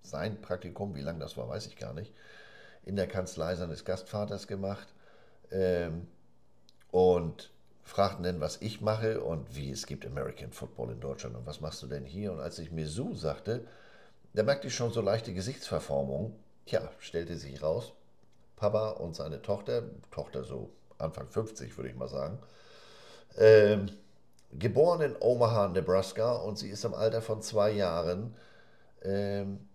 sein 0.02 0.40
Praktikum, 0.40 0.94
wie 0.94 1.00
lange 1.00 1.20
das 1.20 1.36
war, 1.36 1.48
weiß 1.48 1.66
ich 1.66 1.76
gar 1.76 1.94
nicht, 1.94 2.12
in 2.84 2.96
der 2.96 3.06
Kanzlei 3.06 3.54
seines 3.54 3.84
Gastvaters 3.84 4.46
gemacht 4.46 4.88
ähm, 5.50 6.06
und 6.90 7.50
fragten 7.84 8.24
dann, 8.24 8.40
was 8.40 8.60
ich 8.60 8.80
mache 8.80 9.20
und 9.20 9.56
wie 9.56 9.70
es 9.70 9.86
gibt 9.86 10.06
American 10.06 10.52
Football 10.52 10.92
in 10.92 11.00
Deutschland 11.00 11.36
und 11.36 11.46
was 11.46 11.60
machst 11.60 11.82
du 11.82 11.86
denn 11.86 12.04
hier? 12.04 12.32
Und 12.32 12.40
als 12.40 12.58
ich 12.58 12.70
mir 12.70 12.88
so 12.88 13.14
sagte, 13.14 13.66
da 14.34 14.42
merkte 14.42 14.68
ich 14.68 14.74
schon 14.74 14.92
so 14.92 15.00
leichte 15.00 15.34
Gesichtsverformung 15.34 16.34
Tja, 16.66 16.90
stellte 16.98 17.36
sich 17.36 17.62
raus, 17.62 17.92
Papa 18.56 18.90
und 18.90 19.14
seine 19.16 19.42
Tochter, 19.42 19.82
Tochter 20.10 20.44
so 20.44 20.70
Anfang 20.98 21.28
50 21.28 21.76
würde 21.76 21.90
ich 21.90 21.96
mal 21.96 22.08
sagen, 22.08 22.38
ähm, 23.36 23.90
geboren 24.58 25.00
in 25.00 25.16
Omaha, 25.18 25.68
Nebraska 25.68 26.32
und 26.32 26.58
sie 26.58 26.68
ist 26.68 26.84
im 26.84 26.94
Alter 26.94 27.22
von 27.22 27.42
zwei 27.42 27.70
Jahren, 27.70 28.34
ähm, 29.02 29.68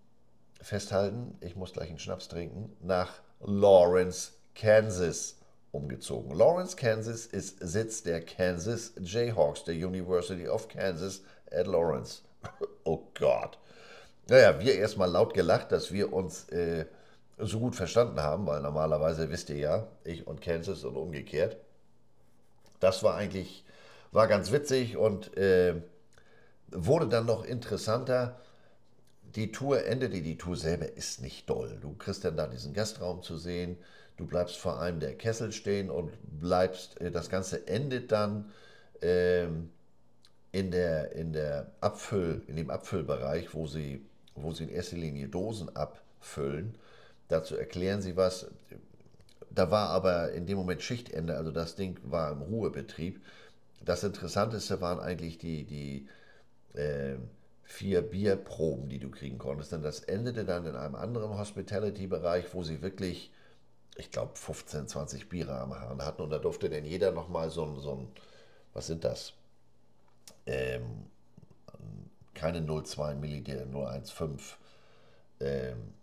festhalten, 0.62 1.38
ich 1.42 1.56
muss 1.56 1.74
gleich 1.74 1.90
einen 1.90 2.00
Schnaps 2.00 2.28
trinken, 2.28 2.76
nach 2.82 3.22
Lawrence, 3.42 4.32
Kansas 4.56 5.38
umgezogen. 5.72 6.36
Lawrence, 6.36 6.76
Kansas 6.76 7.26
ist 7.26 7.60
Sitz 7.60 8.04
der 8.04 8.22
Kansas 8.22 8.94
Jayhawks, 9.00 9.64
der 9.64 9.76
University 9.76 10.48
of 10.48 10.68
Kansas 10.68 11.22
at 11.52 11.68
Lawrence. 11.68 12.22
oh 12.84 13.04
Gott. 13.14 13.58
Naja, 14.30 14.60
wir 14.60 14.76
erstmal 14.76 15.10
laut 15.10 15.34
gelacht, 15.34 15.72
dass 15.72 15.92
wir 15.92 16.12
uns 16.12 16.50
äh, 16.50 16.86
so 17.38 17.60
gut 17.60 17.76
verstanden 17.76 18.20
haben, 18.20 18.46
weil 18.48 18.62
normalerweise 18.62 19.30
wisst 19.30 19.50
ihr 19.50 19.58
ja, 19.58 19.88
ich 20.04 20.26
und 20.28 20.42
Kansas 20.42 20.84
und 20.84 20.96
umgekehrt. 20.96 21.58
Das 22.80 23.04
war 23.04 23.16
eigentlich, 23.16 23.64
war 24.12 24.28
ganz 24.28 24.52
witzig 24.52 24.98
und 24.98 25.36
äh, 25.38 25.76
wurde 26.70 27.08
dann 27.08 27.26
noch 27.26 27.46
interessanter. 27.46 28.40
Die 29.36 29.52
Tour 29.52 29.86
endete, 29.86 30.22
die 30.22 30.38
Tour 30.38 30.56
selber 30.56 30.92
ist 30.94 31.22
nicht 31.22 31.50
doll. 31.50 31.78
Du 31.82 31.94
kriegst 31.94 32.24
dann 32.24 32.38
da 32.38 32.48
diesen 32.48 32.74
Gastraum 32.74 33.22
zu 33.22 33.38
sehen, 33.38 33.78
du 34.18 34.26
bleibst 34.26 34.58
vor 34.58 34.80
einem 34.80 35.00
der 35.00 35.16
Kessel 35.16 35.52
stehen 35.52 35.90
und 35.90 36.12
bleibst, 36.40 37.00
äh, 37.02 37.12
das 37.12 37.30
Ganze 37.30 37.68
endet 37.68 38.12
dann. 38.12 38.52
Ähm, 39.02 39.70
in 40.54 40.72
der, 40.72 41.12
in 41.12 41.34
der 41.34 41.68
Abfüll, 41.82 42.42
in 42.48 42.56
dem 42.56 42.72
Abfüllbereich, 42.72 43.54
wo 43.54 43.68
sie 43.68 44.02
wo 44.38 44.54
sie 44.54 44.66
in 44.66 44.70
erster 44.70 44.98
Linie 44.98 45.28
Dosen 45.28 45.76
abfüllen. 45.76 46.76
Dazu 47.28 47.56
erklären 47.56 48.02
sie 48.02 48.16
was. 48.16 48.48
Da 49.50 49.72
war 49.72 49.90
aber 49.90 50.32
in 50.32 50.46
dem 50.46 50.58
Moment 50.58 50.82
Schichtende, 50.82 51.36
also 51.36 51.52
das 51.52 51.76
Ding 51.76 52.00
war 52.04 52.32
im 52.32 52.42
Ruhebetrieb. 52.42 53.22
Das 53.86 54.04
Interessanteste 54.04 54.82
waren 54.82 55.00
eigentlich 55.00 55.38
die, 55.38 55.64
die 55.66 56.08
äh, 56.74 57.18
vier 57.64 58.02
Bierproben, 58.02 58.90
die 58.90 59.00
du 59.00 59.10
kriegen 59.10 59.38
konntest. 59.38 59.72
Denn 59.72 59.82
das 59.82 60.00
endete 60.00 60.46
dann 60.46 60.66
in 60.66 60.76
einem 60.76 60.96
anderen 60.96 61.38
Hospitality-Bereich, 61.38 62.54
wo 62.54 62.64
sie 62.64 62.82
wirklich, 62.82 63.32
ich 63.98 64.12
glaube, 64.12 64.36
15, 64.36 64.88
20 64.88 65.30
Biere 65.30 65.60
am 65.60 65.78
Hahn 65.80 66.02
hatten. 66.02 66.22
Und 66.22 66.30
da 66.30 66.40
durfte 66.40 66.70
dann 66.70 66.86
jeder 66.86 67.12
nochmal 67.12 67.50
so 67.50 67.66
ein, 67.66 67.80
so 67.80 67.96
ein, 67.96 68.08
was 68.74 68.88
sind 68.88 69.04
das? 69.04 69.34
Ähm, 70.46 71.08
keine 72.34 72.60
0,2 72.60 73.16
Milliliter, 73.16 73.64
0,15 73.64 74.56
ähm, 75.40 75.94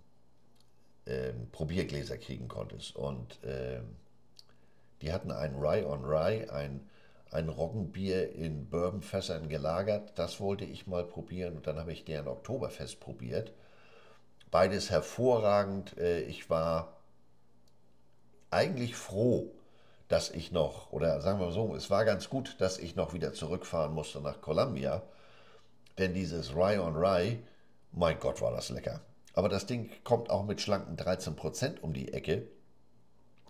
ähm, 1.07 1.49
Probiergläser 1.53 2.19
kriegen 2.19 2.49
konntest. 2.49 2.97
Und 2.97 3.39
ähm, 3.45 3.97
die 5.01 5.13
hatten 5.13 5.31
ein 5.31 5.55
Rye 5.55 5.87
on 5.87 6.05
Rye, 6.05 6.51
ein, 6.51 6.89
ein 7.31 7.49
Roggenbier 7.49 8.33
in 8.33 8.69
Bourbonfässern 8.69 9.49
gelagert. 9.49 10.13
Das 10.17 10.41
wollte 10.41 10.65
ich 10.65 10.87
mal 10.87 11.05
probieren 11.05 11.57
und 11.57 11.67
dann 11.67 11.79
habe 11.79 11.93
ich 11.93 12.05
deren 12.05 12.29
Oktoberfest 12.29 13.01
probiert. 13.01 13.53
Beides 14.51 14.91
hervorragend. 14.91 15.97
Äh, 15.99 16.21
ich 16.21 16.49
war 16.49 16.97
eigentlich 18.51 18.95
froh, 18.95 19.51
dass 20.09 20.31
ich 20.31 20.53
noch, 20.53 20.93
oder 20.93 21.21
sagen 21.21 21.41
wir 21.41 21.47
mal 21.47 21.53
so, 21.53 21.75
es 21.75 21.91
war 21.91 22.05
ganz 22.05 22.31
gut, 22.31 22.57
dass 22.61 22.79
ich 22.79 22.95
noch 22.95 23.15
wieder 23.15 23.33
zurückfahren 23.33 23.93
musste 23.93 24.21
nach 24.21 24.41
Columbia. 24.41 25.03
Denn 25.99 26.15
dieses 26.15 26.55
Rye 26.55 26.79
on 26.79 26.97
Rye, 26.97 27.39
mein 27.93 28.19
Gott, 28.21 28.41
war 28.41 28.53
das 28.53 28.69
lecker. 28.71 29.01
Aber 29.33 29.49
das 29.49 29.67
Ding 29.67 29.91
kommt 30.05 30.31
auch 30.31 30.45
mit 30.45 30.61
schlanken 30.61 30.97
13% 30.97 31.81
um 31.81 31.93
die 31.93 32.13
Ecke. 32.13 32.47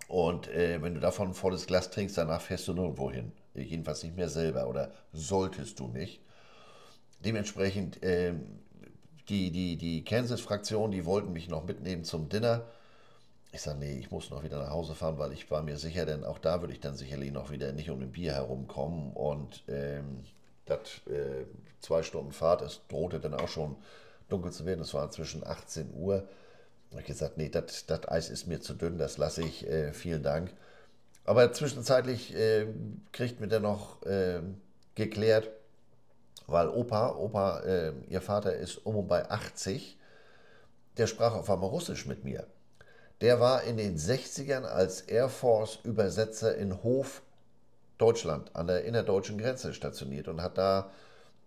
Und 0.08 0.48
äh, 0.48 0.80
wenn 0.82 0.94
du 0.94 1.00
davon 1.00 1.28
ein 1.28 1.34
volles 1.34 1.66
Glas 1.66 1.90
trinkst, 1.90 2.16
danach 2.16 2.40
fährst 2.40 2.68
du 2.68 2.72
nirgendwo 2.72 3.10
hin. 3.10 3.32
Jedenfalls 3.54 4.02
nicht 4.02 4.16
mehr 4.16 4.28
selber 4.28 4.68
oder 4.68 4.90
solltest 5.12 5.78
du 5.80 5.88
nicht. 5.88 6.20
Dementsprechend, 7.24 8.02
äh, 8.02 8.34
die, 9.28 9.50
die, 9.50 9.76
die 9.76 10.04
Kansas-Fraktion, 10.04 10.90
die 10.90 11.06
wollten 11.06 11.32
mich 11.32 11.48
noch 11.48 11.64
mitnehmen 11.64 12.04
zum 12.04 12.28
Dinner. 12.28 12.66
Ich 13.52 13.62
sage, 13.62 13.78
nee, 13.78 13.98
ich 13.98 14.10
muss 14.10 14.30
noch 14.30 14.42
wieder 14.42 14.58
nach 14.58 14.70
Hause 14.70 14.94
fahren, 14.94 15.18
weil 15.18 15.32
ich 15.32 15.50
war 15.50 15.62
mir 15.62 15.78
sicher, 15.78 16.04
denn 16.04 16.24
auch 16.24 16.38
da 16.38 16.60
würde 16.60 16.72
ich 16.72 16.80
dann 16.80 16.96
sicherlich 16.96 17.32
noch 17.32 17.50
wieder 17.50 17.72
nicht 17.72 17.88
um 17.90 18.00
ein 18.02 18.12
Bier 18.12 18.32
herumkommen. 18.32 19.12
Und 19.12 19.62
ähm, 19.68 20.24
das 20.66 20.80
äh, 21.06 21.46
zwei 21.80 22.02
Stunden 22.02 22.32
Fahrt, 22.32 22.62
es 22.62 22.80
drohte 22.88 23.20
dann 23.20 23.34
auch 23.34 23.48
schon 23.48 23.76
dunkel 24.28 24.52
zu 24.52 24.66
werden. 24.66 24.80
Es 24.80 24.92
war 24.92 25.10
zwischen 25.10 25.46
18 25.46 25.94
Uhr 25.94 26.28
habe 26.94 27.02
ich 27.02 27.08
gesagt, 27.08 27.38
nee, 27.38 27.48
das 27.48 27.86
Eis 28.08 28.30
ist 28.30 28.46
mir 28.46 28.60
zu 28.60 28.74
dünn, 28.74 28.98
das 28.98 29.18
lasse 29.18 29.42
ich, 29.42 29.66
äh, 29.66 29.92
vielen 29.92 30.22
Dank. 30.22 30.52
Aber 31.24 31.52
zwischenzeitlich 31.52 32.34
äh, 32.34 32.66
kriegt 33.12 33.40
mir 33.40 33.48
dann 33.48 33.62
noch 33.62 34.02
äh, 34.02 34.40
geklärt, 34.94 35.50
weil 36.46 36.68
Opa, 36.68 37.14
Opa, 37.16 37.60
äh, 37.60 37.92
ihr 38.08 38.20
Vater 38.20 38.54
ist 38.54 38.84
um 38.84 38.96
und 38.96 39.08
bei 39.08 39.30
80, 39.30 39.98
der 40.98 41.06
sprach 41.06 41.34
auf 41.34 41.50
einmal 41.50 41.70
Russisch 41.70 42.06
mit 42.06 42.24
mir. 42.24 42.46
Der 43.20 43.40
war 43.40 43.62
in 43.62 43.78
den 43.78 43.96
60ern 43.96 44.64
als 44.64 45.00
Air 45.02 45.28
Force 45.28 45.78
Übersetzer 45.82 46.56
in 46.56 46.82
Hof, 46.82 47.22
Deutschland, 47.96 48.54
an 48.54 48.66
der 48.66 48.84
innerdeutschen 48.84 49.38
Grenze 49.38 49.72
stationiert 49.72 50.28
und 50.28 50.42
hat 50.42 50.58
da 50.58 50.90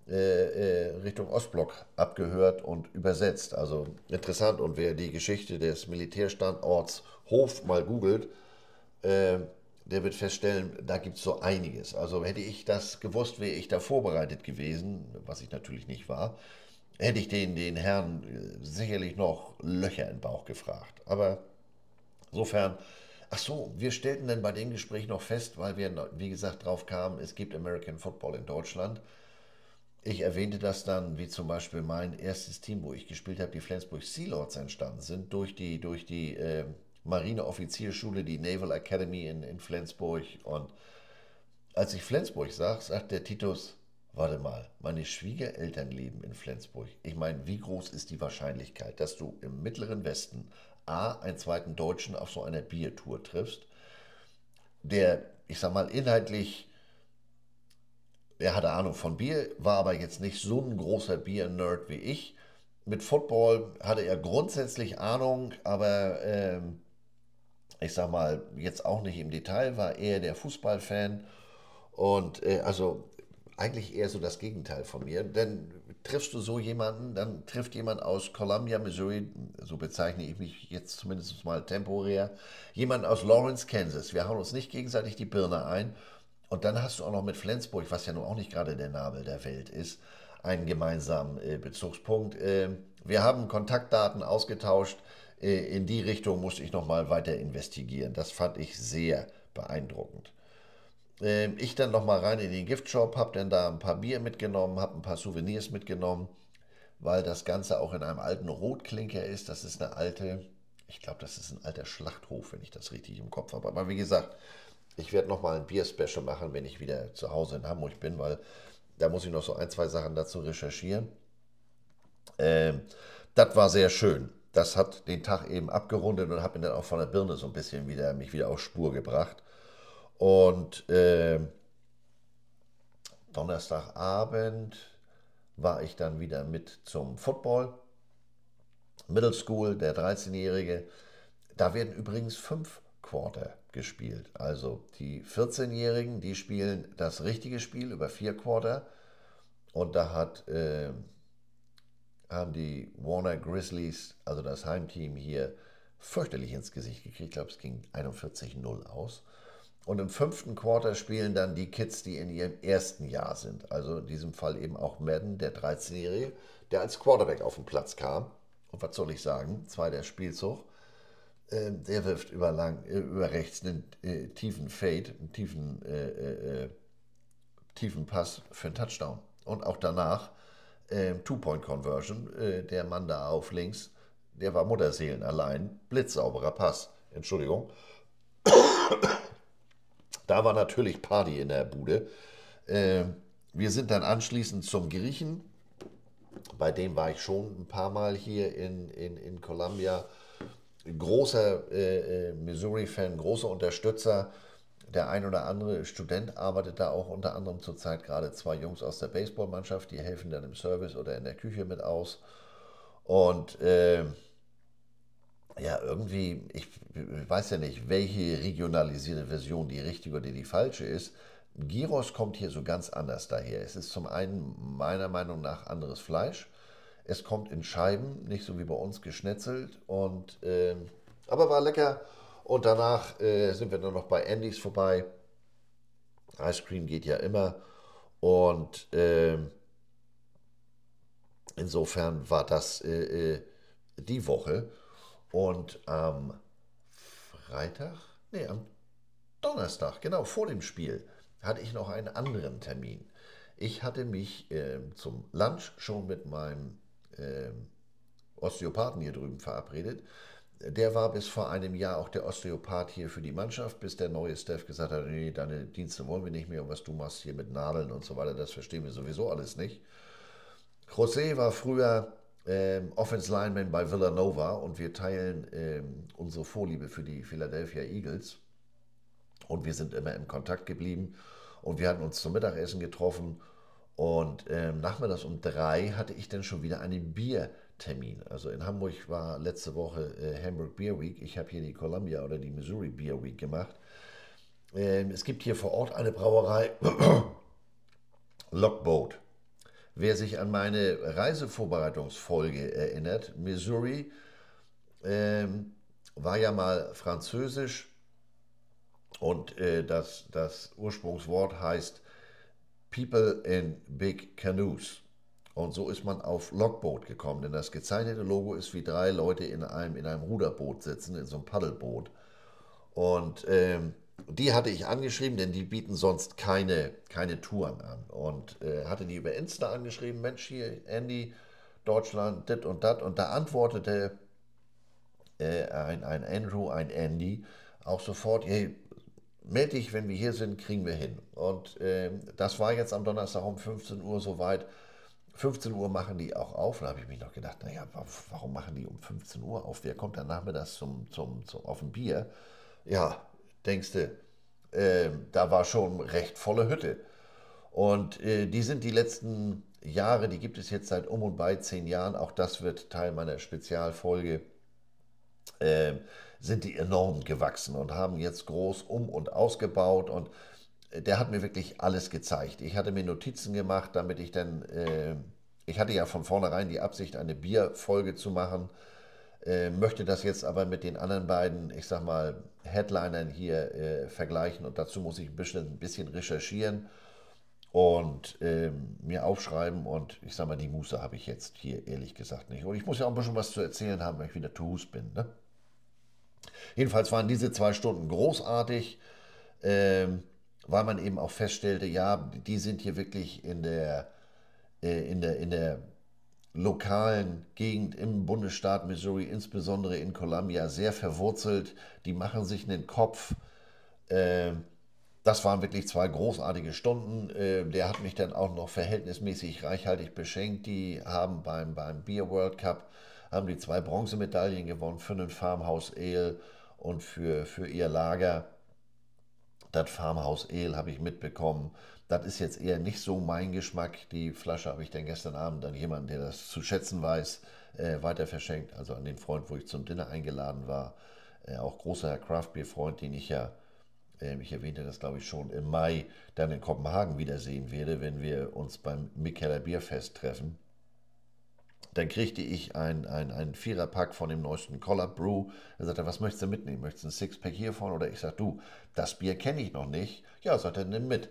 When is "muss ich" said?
119.10-119.32, 385.02-385.30